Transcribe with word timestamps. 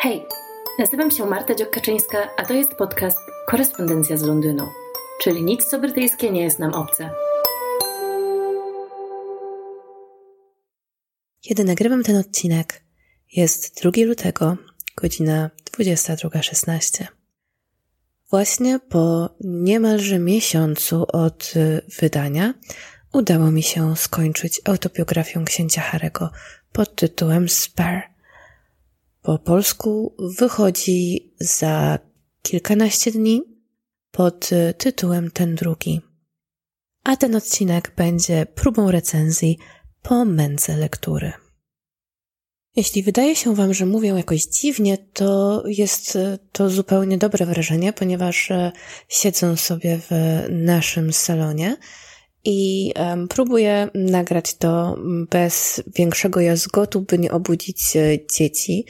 Hej, 0.00 0.26
nazywam 0.78 1.10
się 1.10 1.26
Marta 1.26 1.54
Dziokaczyńska, 1.54 2.30
a 2.36 2.44
to 2.44 2.54
jest 2.54 2.74
podcast 2.74 3.18
Korespondencja 3.46 4.16
z 4.16 4.22
Londynu, 4.22 4.64
czyli 5.22 5.42
nic 5.42 5.64
co 5.64 5.78
brytyjskie 5.78 6.30
nie 6.30 6.42
jest 6.42 6.58
nam 6.58 6.74
obce. 6.74 7.10
Kiedy 11.40 11.64
nagrywam 11.64 12.02
ten 12.02 12.16
odcinek, 12.16 12.82
jest 13.32 13.82
2 13.82 13.90
lutego, 14.06 14.56
godzina 14.96 15.50
22.16. 15.78 17.04
Właśnie 18.30 18.78
po 18.78 19.30
niemalże 19.40 20.18
miesiącu 20.18 21.06
od 21.12 21.52
wydania 22.00 22.54
udało 23.12 23.50
mi 23.50 23.62
się 23.62 23.96
skończyć 23.96 24.60
autobiografię 24.64 25.44
księcia 25.46 25.80
Harego 25.80 26.30
pod 26.72 26.94
tytułem 26.94 27.48
Spare. 27.48 28.17
Po 29.22 29.38
polsku 29.38 30.16
wychodzi 30.38 31.32
za 31.40 31.98
kilkanaście 32.42 33.10
dni 33.10 33.42
pod 34.10 34.50
tytułem 34.78 35.30
Ten 35.30 35.54
drugi. 35.54 36.00
A 37.04 37.16
ten 37.16 37.36
odcinek 37.36 37.92
będzie 37.96 38.46
próbą 38.46 38.90
recenzji 38.90 39.58
po 40.02 40.24
męce 40.24 40.76
lektury. 40.76 41.32
Jeśli 42.76 43.02
wydaje 43.02 43.36
się 43.36 43.54
Wam, 43.54 43.74
że 43.74 43.86
mówię 43.86 44.08
jakoś 44.08 44.44
dziwnie, 44.44 44.98
to 45.12 45.62
jest 45.66 46.18
to 46.52 46.70
zupełnie 46.70 47.18
dobre 47.18 47.46
wrażenie, 47.46 47.92
ponieważ 47.92 48.50
e, 48.50 48.72
siedzę 49.08 49.56
sobie 49.56 49.98
w 50.10 50.10
naszym 50.50 51.12
salonie 51.12 51.76
i 52.44 52.92
próbuję 53.28 53.88
nagrać 53.94 54.54
to 54.54 54.96
bez 55.30 55.82
większego 55.96 56.40
jazgotu, 56.40 57.00
by 57.00 57.18
nie 57.18 57.32
obudzić 57.32 57.96
e, 57.96 58.18
dzieci 58.34 58.86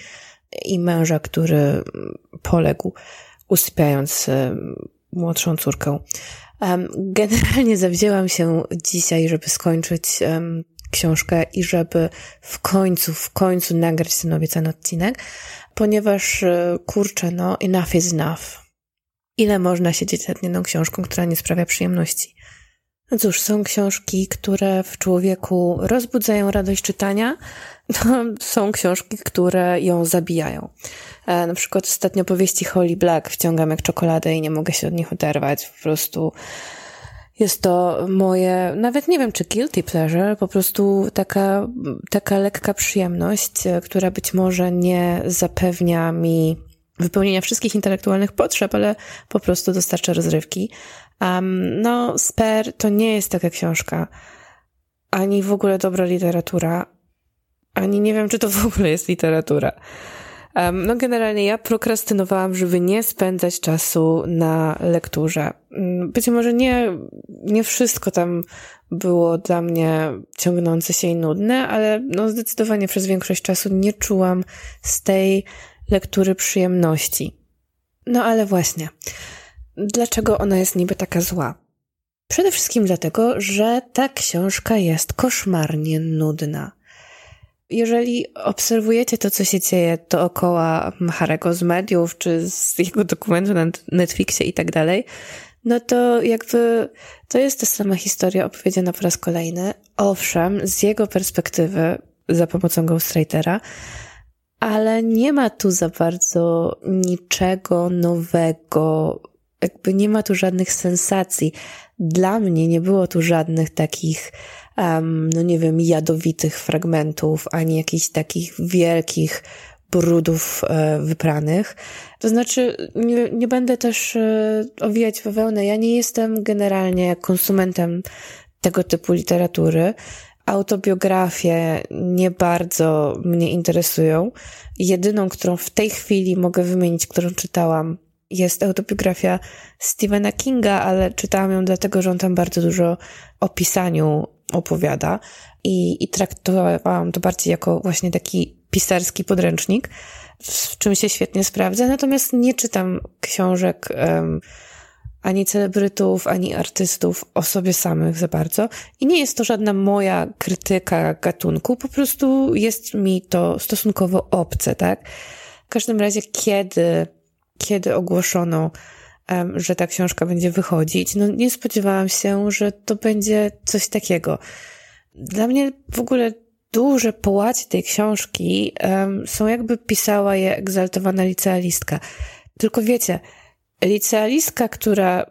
i 0.64 0.78
męża, 0.78 1.18
który 1.18 1.82
poległ 2.42 2.94
usypiając 3.48 4.28
e, 4.28 4.56
młodszą 5.12 5.56
córkę. 5.56 5.98
Generalnie 6.98 7.76
zawzięłam 7.76 8.28
się 8.28 8.62
dzisiaj, 8.84 9.28
żeby 9.28 9.48
skończyć 9.48 10.04
książkę 10.90 11.42
i 11.52 11.64
żeby 11.64 12.08
w 12.40 12.58
końcu, 12.58 13.14
w 13.14 13.30
końcu 13.30 13.76
nagrać 13.76 14.22
ten 14.22 14.32
obiecany 14.32 14.68
odcinek, 14.68 15.18
ponieważ 15.74 16.42
e, 16.42 16.78
kurczę, 16.86 17.30
no 17.30 17.56
enough 17.60 17.94
is 17.94 18.12
enough. 18.12 18.40
Ile 19.36 19.58
można 19.58 19.92
siedzieć 19.92 20.28
nad 20.28 20.42
jedną 20.42 20.62
książką, 20.62 21.02
która 21.02 21.24
nie 21.24 21.36
sprawia 21.36 21.66
przyjemności? 21.66 22.34
No 23.10 23.18
cóż, 23.18 23.40
są 23.40 23.64
książki, 23.64 24.28
które 24.28 24.82
w 24.82 24.98
człowieku 24.98 25.78
rozbudzają 25.80 26.50
radość 26.50 26.82
czytania, 26.82 27.36
no, 28.04 28.24
są 28.40 28.72
książki, 28.72 29.18
które 29.18 29.80
ją 29.80 30.04
zabijają. 30.04 30.68
E, 31.26 31.46
na 31.46 31.54
przykład 31.54 31.84
ostatnio 31.84 32.24
powieści 32.24 32.64
Holly 32.64 32.96
Black 32.96 33.30
wciągam 33.30 33.70
jak 33.70 33.82
czekoladę 33.82 34.34
i 34.34 34.40
nie 34.40 34.50
mogę 34.50 34.72
się 34.72 34.88
od 34.88 34.94
nich 34.94 35.12
oderwać. 35.12 35.66
Po 35.66 35.82
prostu 35.82 36.32
jest 37.38 37.62
to 37.62 38.06
moje, 38.08 38.74
nawet 38.76 39.08
nie 39.08 39.18
wiem 39.18 39.32
czy 39.32 39.44
guilty 39.44 39.82
pleasure, 39.82 40.36
po 40.36 40.48
prostu 40.48 41.08
taka, 41.14 41.68
taka 42.10 42.38
lekka 42.38 42.74
przyjemność, 42.74 43.66
e, 43.66 43.80
która 43.80 44.10
być 44.10 44.34
może 44.34 44.72
nie 44.72 45.22
zapewnia 45.26 46.12
mi 46.12 46.56
wypełnienia 46.98 47.40
wszystkich 47.40 47.74
intelektualnych 47.74 48.32
potrzeb, 48.32 48.74
ale 48.74 48.96
po 49.28 49.40
prostu 49.40 49.72
dostarcza 49.72 50.12
rozrywki. 50.12 50.70
Um, 51.20 51.80
no, 51.80 52.18
Sper 52.18 52.72
to 52.72 52.88
nie 52.88 53.14
jest 53.14 53.30
taka 53.30 53.50
książka, 53.50 54.08
ani 55.10 55.42
w 55.42 55.52
ogóle 55.52 55.78
dobra 55.78 56.04
literatura, 56.04 56.86
ani 57.74 58.00
nie 58.00 58.14
wiem, 58.14 58.28
czy 58.28 58.38
to 58.38 58.48
w 58.48 58.66
ogóle 58.66 58.88
jest 58.90 59.08
literatura. 59.08 59.72
Um, 60.56 60.86
no, 60.86 60.96
generalnie 60.96 61.44
ja 61.44 61.58
prokrastynowałam, 61.58 62.54
żeby 62.54 62.80
nie 62.80 63.02
spędzać 63.02 63.60
czasu 63.60 64.24
na 64.26 64.78
lekturze. 64.80 65.50
Mm, 65.70 66.12
być 66.12 66.28
może 66.28 66.54
nie, 66.54 66.98
nie 67.28 67.64
wszystko 67.64 68.10
tam 68.10 68.42
było 68.90 69.38
dla 69.38 69.62
mnie 69.62 70.12
ciągnące 70.38 70.92
się 70.92 71.08
i 71.08 71.14
nudne, 71.14 71.68
ale 71.68 72.00
no, 72.00 72.28
zdecydowanie 72.28 72.88
przez 72.88 73.06
większość 73.06 73.42
czasu 73.42 73.68
nie 73.72 73.92
czułam 73.92 74.44
z 74.82 75.02
tej 75.02 75.44
lektury 75.90 76.34
przyjemności. 76.34 77.36
No 78.06 78.24
ale 78.24 78.46
właśnie 78.46 78.88
dlaczego 79.78 80.38
ona 80.38 80.58
jest 80.58 80.76
niby 80.76 80.94
taka 80.94 81.20
zła. 81.20 81.54
Przede 82.28 82.50
wszystkim 82.50 82.84
dlatego, 82.84 83.40
że 83.40 83.82
ta 83.92 84.08
książka 84.08 84.76
jest 84.76 85.12
koszmarnie 85.12 86.00
nudna. 86.00 86.72
Jeżeli 87.70 88.34
obserwujecie 88.34 89.18
to, 89.18 89.30
co 89.30 89.44
się 89.44 89.60
dzieje 89.60 89.98
dookoła 90.10 90.92
Harego 91.10 91.54
z 91.54 91.62
mediów, 91.62 92.18
czy 92.18 92.50
z 92.50 92.78
jego 92.78 93.04
dokumentu 93.04 93.54
na 93.54 93.66
Netflixie 93.92 94.46
i 94.46 94.52
tak 94.52 94.70
dalej, 94.70 95.04
no 95.64 95.80
to 95.80 96.22
jakby 96.22 96.88
to 97.28 97.38
jest 97.38 97.60
ta 97.60 97.66
sama 97.66 97.94
historia 97.94 98.44
opowiedziana 98.44 98.92
po 98.92 99.00
raz 99.00 99.16
kolejny. 99.16 99.74
Owszem, 99.96 100.60
z 100.66 100.82
jego 100.82 101.06
perspektywy, 101.06 101.98
za 102.28 102.46
pomocą 102.46 102.86
Ghostwritera, 102.86 103.60
ale 104.60 105.02
nie 105.02 105.32
ma 105.32 105.50
tu 105.50 105.70
za 105.70 105.88
bardzo 105.88 106.76
niczego 106.86 107.90
nowego, 107.90 109.20
jakby 109.62 109.94
nie 109.94 110.08
ma 110.08 110.22
tu 110.22 110.34
żadnych 110.34 110.72
sensacji. 110.72 111.52
Dla 111.98 112.40
mnie 112.40 112.68
nie 112.68 112.80
było 112.80 113.06
tu 113.06 113.22
żadnych 113.22 113.70
takich, 113.70 114.32
um, 114.76 115.30
no 115.30 115.42
nie 115.42 115.58
wiem, 115.58 115.80
jadowitych 115.80 116.60
fragmentów, 116.60 117.44
ani 117.52 117.76
jakichś 117.76 118.08
takich 118.08 118.54
wielkich 118.58 119.42
brudów 119.90 120.62
e, 120.64 121.00
wypranych. 121.02 121.76
To 122.18 122.28
znaczy, 122.28 122.76
nie, 122.94 123.30
nie 123.30 123.48
będę 123.48 123.76
też 123.76 124.16
e, 124.16 124.64
owijać 124.80 125.22
wełnę. 125.22 125.66
Ja 125.66 125.76
nie 125.76 125.96
jestem 125.96 126.42
generalnie 126.42 127.16
konsumentem 127.16 128.02
tego 128.60 128.84
typu 128.84 129.12
literatury. 129.12 129.94
Autobiografie 130.46 131.82
nie 131.90 132.30
bardzo 132.30 133.18
mnie 133.24 133.50
interesują. 133.50 134.30
Jedyną, 134.78 135.28
którą 135.28 135.56
w 135.56 135.70
tej 135.70 135.90
chwili 135.90 136.36
mogę 136.36 136.62
wymienić, 136.62 137.06
którą 137.06 137.30
czytałam, 137.30 137.98
jest 138.30 138.62
autobiografia 138.62 139.38
Stephena 139.78 140.32
Kinga, 140.32 140.80
ale 140.80 141.12
czytałam 141.12 141.52
ją 141.52 141.64
dlatego, 141.64 142.02
że 142.02 142.10
on 142.10 142.18
tam 142.18 142.34
bardzo 142.34 142.62
dużo 142.62 142.96
o 143.40 143.48
pisaniu 143.48 144.26
opowiada 144.52 145.20
i, 145.64 146.04
i 146.04 146.08
traktowałam 146.08 147.12
to 147.12 147.20
bardziej 147.20 147.50
jako 147.50 147.80
właśnie 147.80 148.10
taki 148.10 148.58
pisarski 148.70 149.24
podręcznik, 149.24 149.88
w 150.42 150.78
czym 150.78 150.94
się 150.94 151.08
świetnie 151.08 151.44
sprawdza. 151.44 151.86
Natomiast 151.86 152.32
nie 152.32 152.54
czytam 152.54 153.00
książek 153.20 153.88
um, 153.96 154.40
ani 155.22 155.44
celebrytów, 155.44 156.26
ani 156.26 156.54
artystów 156.54 157.24
o 157.34 157.42
sobie 157.42 157.72
samych 157.72 158.16
za 158.16 158.28
bardzo. 158.28 158.68
I 159.00 159.06
nie 159.06 159.20
jest 159.20 159.36
to 159.36 159.44
żadna 159.44 159.72
moja 159.72 160.26
krytyka 160.38 161.14
gatunku, 161.14 161.76
po 161.76 161.88
prostu 161.88 162.54
jest 162.54 162.94
mi 162.94 163.22
to 163.22 163.58
stosunkowo 163.58 164.28
obce, 164.30 164.74
tak? 164.74 165.08
W 165.66 165.68
każdym 165.68 166.00
razie, 166.00 166.22
kiedy 166.22 167.06
kiedy 167.58 167.94
ogłoszono, 167.94 168.70
że 169.54 169.76
ta 169.76 169.86
książka 169.86 170.26
będzie 170.26 170.50
wychodzić, 170.50 171.14
no 171.14 171.28
nie 171.28 171.50
spodziewałam 171.50 172.08
się, 172.08 172.50
że 172.50 172.72
to 172.72 172.96
będzie 172.96 173.50
coś 173.64 173.88
takiego. 173.88 174.38
Dla 175.14 175.46
mnie 175.46 175.72
w 175.92 176.00
ogóle 176.00 176.32
duże 176.72 177.12
połacie 177.12 177.66
tej 177.66 177.82
książki 177.82 178.72
są 179.26 179.46
jakby 179.46 179.78
pisała 179.78 180.36
je 180.36 180.56
egzaltowana 180.56 181.24
licealistka. 181.24 182.00
Tylko 182.58 182.82
wiecie, 182.82 183.20
licealistka, 183.84 184.68
która 184.68 185.26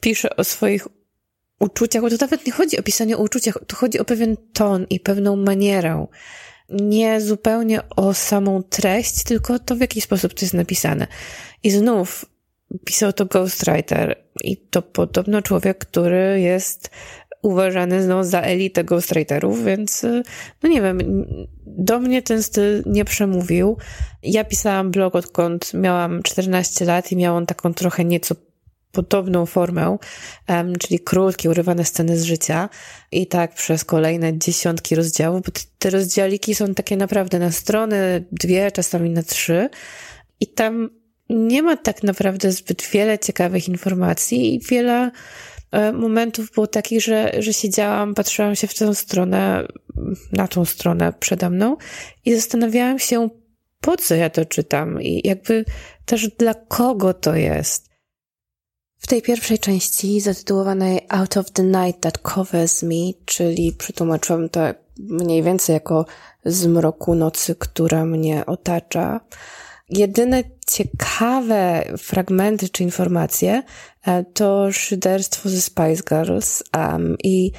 pisze 0.00 0.36
o 0.36 0.44
swoich 0.44 0.88
uczuciach, 1.58 2.02
bo 2.02 2.10
to 2.10 2.16
nawet 2.20 2.46
nie 2.46 2.52
chodzi 2.52 2.78
o 2.78 2.82
pisanie 2.82 3.16
o 3.16 3.22
uczuciach, 3.22 3.58
to 3.66 3.76
chodzi 3.76 3.98
o 3.98 4.04
pewien 4.04 4.36
ton 4.52 4.86
i 4.90 5.00
pewną 5.00 5.36
manierę. 5.36 6.06
Nie 6.68 7.20
zupełnie 7.20 7.88
o 7.88 8.14
samą 8.14 8.62
treść, 8.62 9.22
tylko 9.22 9.58
to 9.58 9.76
w 9.76 9.80
jaki 9.80 10.00
sposób 10.00 10.34
to 10.34 10.44
jest 10.44 10.54
napisane. 10.54 11.06
I 11.62 11.70
znów 11.70 12.24
pisał 12.84 13.12
to 13.12 13.26
ghostwriter 13.26 14.24
i 14.44 14.56
to 14.56 14.82
podobno 14.82 15.42
człowiek, 15.42 15.78
który 15.78 16.40
jest 16.40 16.90
uważany 17.42 18.02
znowu 18.02 18.22
za 18.24 18.40
elitę 18.40 18.84
ghostwriterów, 18.84 19.64
więc 19.64 20.06
no 20.62 20.68
nie 20.68 20.82
wiem, 20.82 21.26
do 21.66 22.00
mnie 22.00 22.22
ten 22.22 22.42
styl 22.42 22.82
nie 22.86 23.04
przemówił. 23.04 23.76
Ja 24.22 24.44
pisałam 24.44 24.90
blog 24.90 25.14
odkąd 25.14 25.74
miałam 25.74 26.22
14 26.22 26.84
lat 26.84 27.12
i 27.12 27.16
miałam 27.16 27.46
taką 27.46 27.74
trochę 27.74 28.04
nieco 28.04 28.34
podobną 28.92 29.46
formę, 29.46 29.96
czyli 30.80 31.00
krótkie, 31.00 31.50
urywane 31.50 31.84
sceny 31.84 32.18
z 32.18 32.22
życia 32.24 32.68
i 33.12 33.26
tak 33.26 33.54
przez 33.54 33.84
kolejne 33.84 34.38
dziesiątki 34.38 34.94
rozdziałów, 34.94 35.42
bo 35.42 35.52
te 35.78 35.90
rozdziałiki 35.90 36.54
są 36.54 36.74
takie 36.74 36.96
naprawdę 36.96 37.38
na 37.38 37.52
stronę 37.52 38.20
dwie, 38.32 38.72
czasami 38.72 39.10
na 39.10 39.22
trzy 39.22 39.68
i 40.40 40.46
tam 40.46 40.90
nie 41.30 41.62
ma 41.62 41.76
tak 41.76 42.02
naprawdę 42.02 42.52
zbyt 42.52 42.82
wiele 42.82 43.18
ciekawych 43.18 43.68
informacji 43.68 44.54
i 44.54 44.60
wiele 44.60 45.10
e, 45.70 45.92
momentów 45.92 46.50
było 46.50 46.66
takich, 46.66 47.02
że, 47.02 47.32
że 47.38 47.52
siedziałam, 47.52 48.14
patrzyłam 48.14 48.56
się 48.56 48.66
w 48.66 48.74
tę 48.74 48.94
stronę, 48.94 49.66
na 50.32 50.48
tą 50.48 50.64
stronę 50.64 51.12
przede 51.20 51.50
mną 51.50 51.76
i 52.24 52.34
zastanawiałam 52.34 52.98
się, 52.98 53.28
po 53.80 53.96
co 53.96 54.14
ja 54.14 54.30
to 54.30 54.44
czytam 54.44 55.02
i 55.02 55.20
jakby 55.24 55.64
też 56.04 56.28
dla 56.28 56.54
kogo 56.54 57.14
to 57.14 57.34
jest. 57.34 57.87
Tej 59.08 59.22
pierwszej 59.22 59.58
części 59.58 60.20
zatytułowanej 60.20 61.06
Out 61.08 61.36
of 61.36 61.50
the 61.50 61.62
Night 61.62 62.00
That 62.00 62.18
Covers 62.18 62.82
Me, 62.82 63.12
czyli 63.24 63.72
przetłumaczyłam 63.72 64.48
to 64.48 64.60
mniej 64.98 65.42
więcej 65.42 65.74
jako 65.74 66.06
zmroku 66.44 67.14
nocy, 67.14 67.54
która 67.54 68.04
mnie 68.04 68.46
otacza. 68.46 69.20
Jedyne 69.90 70.42
ciekawe 70.66 71.84
fragmenty 71.98 72.68
czy 72.68 72.82
informacje 72.82 73.62
e, 74.06 74.24
to 74.24 74.72
szyderstwo 74.72 75.48
ze 75.48 75.60
Spice 75.60 76.02
Girls 76.08 76.62
um, 76.76 77.16
i 77.24 77.52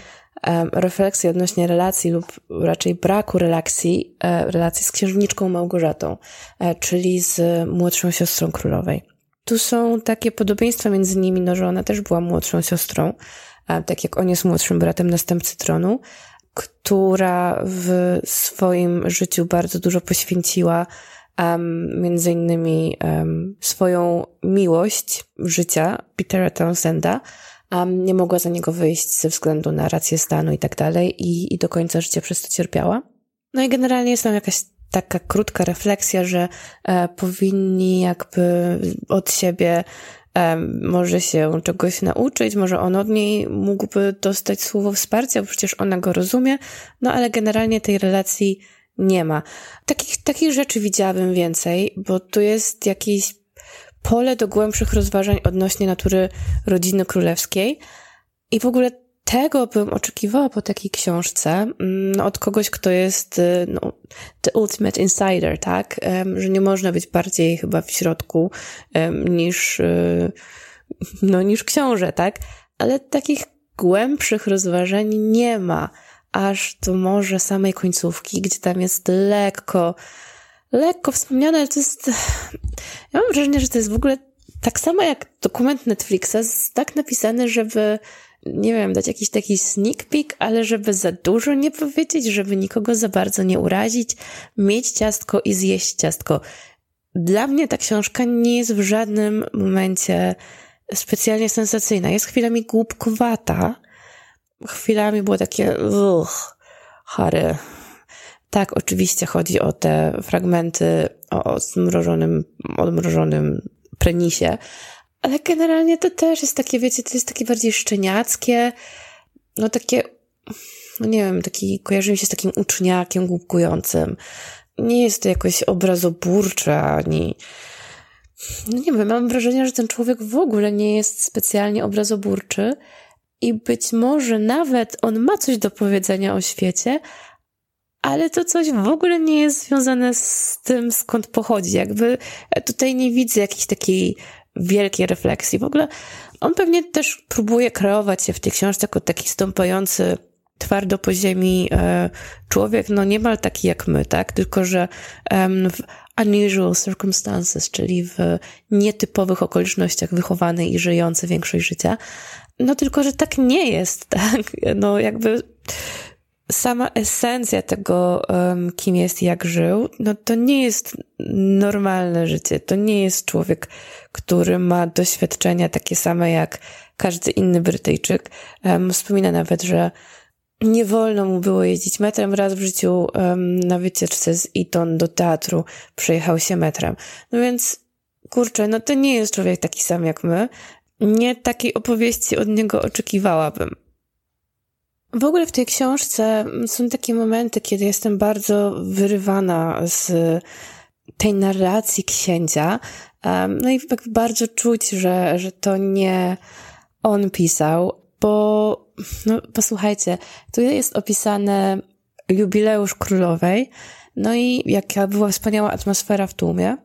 um, 0.47 0.69
refleksje 0.73 1.29
odnośnie 1.29 1.67
relacji 1.67 2.11
lub 2.11 2.25
raczej 2.49 2.95
braku 2.95 3.37
relacji, 3.37 4.15
e, 4.23 4.51
relacji 4.51 4.85
z 4.85 4.91
księżniczką 4.91 5.49
Małgorzatą, 5.49 6.17
e, 6.59 6.75
czyli 6.75 7.19
z 7.19 7.67
młodszą 7.69 8.11
siostrą 8.11 8.51
królowej. 8.51 9.08
Tu 9.49 9.57
są 9.57 10.01
takie 10.01 10.31
podobieństwa 10.31 10.89
między 10.89 11.17
nimi, 11.17 11.41
no 11.41 11.55
że 11.55 11.67
ona 11.67 11.83
też 11.83 12.01
była 12.01 12.21
młodszą 12.21 12.61
siostrą, 12.61 13.13
tak 13.85 14.03
jak 14.03 14.17
on 14.17 14.29
jest 14.29 14.45
młodszym 14.45 14.79
bratem 14.79 15.09
następcy 15.09 15.57
tronu, 15.57 15.99
która 16.53 17.63
w 17.65 18.19
swoim 18.23 19.09
życiu 19.09 19.45
bardzo 19.45 19.79
dużo 19.79 20.01
poświęciła 20.01 20.87
um, 21.37 22.01
między 22.01 22.31
innymi 22.31 22.97
um, 23.03 23.55
swoją 23.59 24.25
miłość 24.43 25.23
życia 25.39 25.97
Petera 26.15 26.49
Townsenda, 26.49 27.21
um, 27.71 28.05
nie 28.05 28.13
mogła 28.13 28.39
za 28.39 28.49
niego 28.49 28.71
wyjść 28.71 29.19
ze 29.19 29.29
względu 29.29 29.71
na 29.71 29.89
rację 29.89 30.17
stanu 30.17 30.51
i 30.51 30.57
tak 30.57 30.75
dalej 30.75 31.15
i 31.17 31.57
do 31.57 31.69
końca 31.69 32.01
życia 32.01 32.21
przez 32.21 32.41
to 32.41 32.47
cierpiała. 32.47 33.01
No 33.53 33.63
i 33.63 33.69
generalnie 33.69 34.11
jest 34.11 34.23
tam 34.23 34.33
jakaś 34.33 34.61
taka 34.91 35.19
krótka 35.19 35.65
refleksja, 35.65 36.24
że 36.24 36.47
e, 36.83 37.07
powinni 37.07 38.01
jakby 38.01 38.80
od 39.09 39.31
siebie 39.31 39.83
e, 40.33 40.57
może 40.81 41.21
się 41.21 41.62
czegoś 41.63 42.01
nauczyć, 42.01 42.56
może 42.56 42.80
on 42.80 42.95
od 42.95 43.09
niej 43.09 43.50
mógłby 43.50 44.15
dostać 44.21 44.62
słowo 44.62 44.94
wsparcia, 44.94 45.41
bo 45.41 45.47
przecież 45.47 45.75
ona 45.80 45.97
go 45.97 46.13
rozumie, 46.13 46.57
no 47.01 47.13
ale 47.13 47.30
generalnie 47.30 47.81
tej 47.81 47.97
relacji 47.97 48.59
nie 48.97 49.25
ma. 49.25 49.44
Takich, 49.86 50.24
takich 50.24 50.53
rzeczy 50.53 50.80
widziałabym 50.80 51.33
więcej, 51.33 51.94
bo 51.97 52.19
tu 52.19 52.42
jest 52.42 52.85
jakieś 52.85 53.35
pole 54.01 54.35
do 54.35 54.47
głębszych 54.47 54.94
rozważań 54.94 55.39
odnośnie 55.44 55.88
natury 55.88 56.30
rodziny 56.65 57.06
królewskiej 57.06 57.80
i 58.51 58.59
w 58.59 58.65
ogóle 58.65 58.92
tego 59.24 59.68
bym 59.68 59.89
oczekiwała 59.89 60.50
po 60.50 60.62
takiej 60.62 60.92
książce 60.92 61.51
mm, 61.80 62.21
od 62.21 62.39
kogoś, 62.39 62.69
kto 62.69 62.89
jest 62.89 63.39
y, 63.39 63.65
no, 63.68 63.94
the 64.41 64.51
ultimate 64.53 65.01
insider, 65.01 65.59
tak? 65.59 66.00
Że 66.35 66.50
nie 66.50 66.61
można 66.61 66.91
być 66.91 67.07
bardziej 67.07 67.57
chyba 67.57 67.81
w 67.81 67.91
środku 67.91 68.51
niż, 69.29 69.79
y, 69.79 70.31
no, 71.21 71.41
niż 71.41 71.63
książę, 71.63 72.13
tak? 72.13 72.39
Ale 72.77 73.00
takich 73.00 73.44
głębszych 73.77 74.47
rozważań 74.47 75.07
nie 75.15 75.59
ma 75.59 75.89
aż 76.31 76.77
do 76.85 76.94
może 76.94 77.39
samej 77.39 77.73
końcówki, 77.73 78.41
gdzie 78.41 78.59
tam 78.59 78.81
jest 78.81 79.07
lekko, 79.07 79.95
lekko 80.71 81.11
wspomniane, 81.11 81.57
ale 81.57 81.67
to 81.67 81.79
jest, 81.79 82.07
ja 83.13 83.19
mam 83.19 83.33
wrażenie, 83.33 83.59
że 83.59 83.69
to 83.69 83.77
jest 83.77 83.91
w 83.91 83.95
ogóle 83.95 84.17
tak 84.61 84.79
samo 84.79 85.03
jak 85.03 85.25
dokument 85.41 85.88
Netflixa, 85.88 86.35
tak 86.73 86.95
napisane, 86.95 87.47
żeby, 87.47 88.00
nie 88.45 88.74
wiem, 88.74 88.94
dać 88.94 89.07
jakiś 89.07 89.30
taki 89.30 89.57
sneak 89.57 90.03
peek, 90.03 90.36
ale 90.39 90.63
żeby 90.63 90.94
za 90.94 91.12
dużo 91.12 91.53
nie 91.53 91.71
powiedzieć, 91.71 92.25
żeby 92.25 92.56
nikogo 92.56 92.95
za 92.95 93.09
bardzo 93.09 93.44
nie 93.44 93.59
urazić, 93.59 94.15
mieć 94.57 94.91
ciastko 94.91 95.41
i 95.45 95.53
zjeść 95.53 95.95
ciastko. 95.95 96.41
Dla 97.15 97.47
mnie 97.47 97.68
ta 97.68 97.77
książka 97.77 98.24
nie 98.24 98.57
jest 98.57 98.75
w 98.75 98.81
żadnym 98.81 99.45
momencie 99.53 100.36
specjalnie 100.94 101.50
sensacyjna. 101.50 102.09
Jest 102.09 102.25
chwilami 102.25 102.65
głupkowata, 102.65 103.75
chwilami 104.68 105.24
było 105.24 105.38
takie, 105.38 105.77
uch, 105.77 106.57
Harry. 107.06 107.56
Tak, 108.50 108.77
oczywiście 108.77 109.25
chodzi 109.25 109.59
o 109.59 109.74
te 109.74 110.19
fragmenty 110.24 111.09
o 111.31 111.59
zmrożonym, 111.59 112.44
odmrożonym 112.77 113.62
prenisie, 113.97 114.57
ale 115.21 115.39
generalnie 115.39 115.98
to 115.98 116.10
też 116.10 116.42
jest 116.42 116.57
takie, 116.57 116.80
wiecie, 116.80 117.04
to 117.04 117.13
jest 117.13 117.27
takie 117.27 117.45
bardziej 117.45 117.74
szczeniackie, 117.74 118.71
no 119.57 119.69
takie, 119.69 120.04
no 121.00 121.07
nie 121.07 121.24
wiem, 121.24 121.42
taki, 121.42 121.80
kojarzy 121.80 122.12
mi 122.12 122.18
się 122.18 122.25
z 122.25 122.30
takim 122.30 122.51
uczniakiem 122.56 123.27
głupkującym. 123.27 124.18
Nie 124.77 125.04
jest 125.04 125.24
to 125.24 125.30
jakoś 125.30 125.63
obrazoburcze, 125.63 126.81
ani, 126.81 127.36
no 128.68 128.77
nie 128.77 128.92
wiem, 128.92 129.07
mam 129.07 129.27
wrażenie, 129.27 129.66
że 129.66 129.71
ten 129.71 129.88
człowiek 129.88 130.24
w 130.24 130.38
ogóle 130.38 130.71
nie 130.71 130.95
jest 130.95 131.24
specjalnie 131.24 131.86
obrazoburczy, 131.86 132.75
i 133.42 133.54
być 133.54 133.94
może 133.94 134.39
nawet 134.39 134.98
on 135.01 135.19
ma 135.19 135.38
coś 135.38 135.57
do 135.57 135.71
powiedzenia 135.71 136.36
o 136.36 136.42
świecie, 136.42 137.00
ale 138.01 138.30
to 138.30 138.45
coś 138.45 138.71
w 138.71 138.88
ogóle 138.88 139.19
nie 139.19 139.42
jest 139.42 139.68
związane 139.68 140.13
z 140.13 140.57
tym, 140.63 140.92
skąd 140.92 141.27
pochodzi. 141.27 141.71
Jakby 141.71 142.18
tutaj 142.66 142.95
nie 142.95 143.12
widzę 143.12 143.42
jakiejś 143.42 143.66
takiej 143.66 144.16
wielkiej 144.55 145.07
refleksji. 145.07 145.59
W 145.59 145.63
ogóle 145.63 145.87
on 146.39 146.53
pewnie 146.53 146.83
też 146.83 147.25
próbuje 147.27 147.71
kreować 147.71 148.23
się 148.23 148.33
w 148.33 148.39
tej 148.39 148.51
książce 148.51 148.83
jako 148.83 148.99
taki 148.99 149.29
stąpający 149.29 150.17
twardo 150.57 150.97
po 150.97 151.13
ziemi 151.13 151.67
e, 151.71 152.09
człowiek, 152.49 152.89
no 152.89 153.03
niemal 153.03 153.37
taki 153.37 153.67
jak 153.67 153.87
my, 153.87 154.05
tak? 154.05 154.31
Tylko, 154.31 154.65
że 154.65 154.87
w 155.69 155.81
unusual 156.25 156.75
circumstances, 156.75 157.71
czyli 157.71 158.03
w 158.03 158.17
nietypowych 158.71 159.43
okolicznościach 159.43 160.13
wychowany 160.13 160.67
i 160.67 160.79
żyjący 160.79 161.27
większość 161.27 161.67
życia. 161.67 161.97
No 162.59 162.75
tylko, 162.75 163.03
że 163.03 163.13
tak 163.13 163.37
nie 163.37 163.71
jest, 163.71 164.05
tak? 164.19 164.41
No 164.75 164.99
jakby 164.99 165.41
sama 166.51 166.87
esencja 166.87 167.61
tego, 167.61 168.21
kim 168.75 168.95
jest 168.95 169.21
i 169.21 169.25
jak 169.25 169.45
żył, 169.45 169.89
no 169.99 170.15
to 170.23 170.35
nie 170.35 170.63
jest 170.63 170.97
normalne 171.59 172.27
życie. 172.27 172.59
To 172.59 172.75
nie 172.75 173.03
jest 173.03 173.25
człowiek, 173.25 173.67
który 174.11 174.59
ma 174.59 174.87
doświadczenia 174.87 175.69
takie 175.69 175.95
same 175.95 176.31
jak 176.31 176.57
każdy 176.97 177.31
inny 177.31 177.61
Brytyjczyk. 177.61 178.29
Wspomina 178.93 179.31
nawet, 179.31 179.61
że 179.61 179.91
nie 180.61 180.85
wolno 180.85 181.25
mu 181.25 181.39
było 181.39 181.63
jeździć 181.63 181.99
metrem. 181.99 182.33
Raz 182.33 182.53
w 182.53 182.61
życiu 182.61 183.07
na 183.63 183.79
wycieczce 183.79 184.33
z 184.35 184.47
Eton 184.57 184.97
do 184.97 185.07
teatru 185.07 185.65
przejechał 185.95 186.39
się 186.39 186.55
metrem. 186.55 186.95
No 187.31 187.39
więc, 187.39 187.79
kurczę, 188.29 188.68
no 188.68 188.79
to 188.79 188.94
nie 188.94 189.15
jest 189.15 189.33
człowiek 189.33 189.59
taki 189.59 189.83
sam 189.83 190.06
jak 190.06 190.23
my 190.23 190.49
nie 190.99 191.35
takiej 191.35 191.73
opowieści 191.73 192.37
od 192.37 192.47
niego 192.47 192.81
oczekiwałabym. 192.81 193.75
W 195.13 195.23
ogóle 195.23 195.45
w 195.47 195.51
tej 195.51 195.66
książce 195.66 196.45
są 196.68 196.89
takie 196.89 197.13
momenty, 197.13 197.61
kiedy 197.61 197.85
jestem 197.85 198.18
bardzo 198.18 198.75
wyrywana 198.83 199.81
z 199.85 200.11
tej 201.18 201.33
narracji 201.33 202.04
księcia. 202.04 202.80
No 203.61 203.69
i 203.69 203.87
tak 203.87 204.01
bardzo 204.09 204.47
czuć, 204.47 204.89
że, 204.89 205.39
że 205.39 205.51
to 205.51 205.78
nie 205.78 206.37
on 207.04 207.30
pisał, 207.30 208.01
bo 208.21 208.94
no, 209.25 209.42
posłuchajcie, 209.54 210.18
tu 210.51 210.61
jest 210.61 210.97
opisane 210.97 211.81
jubileusz 212.30 212.95
królowej, 212.95 213.69
no 214.16 214.35
i 214.35 214.63
jaka 214.66 215.07
była 215.07 215.30
wspaniała 215.30 215.71
atmosfera 215.71 216.28
w 216.28 216.33
tłumie. 216.33 216.78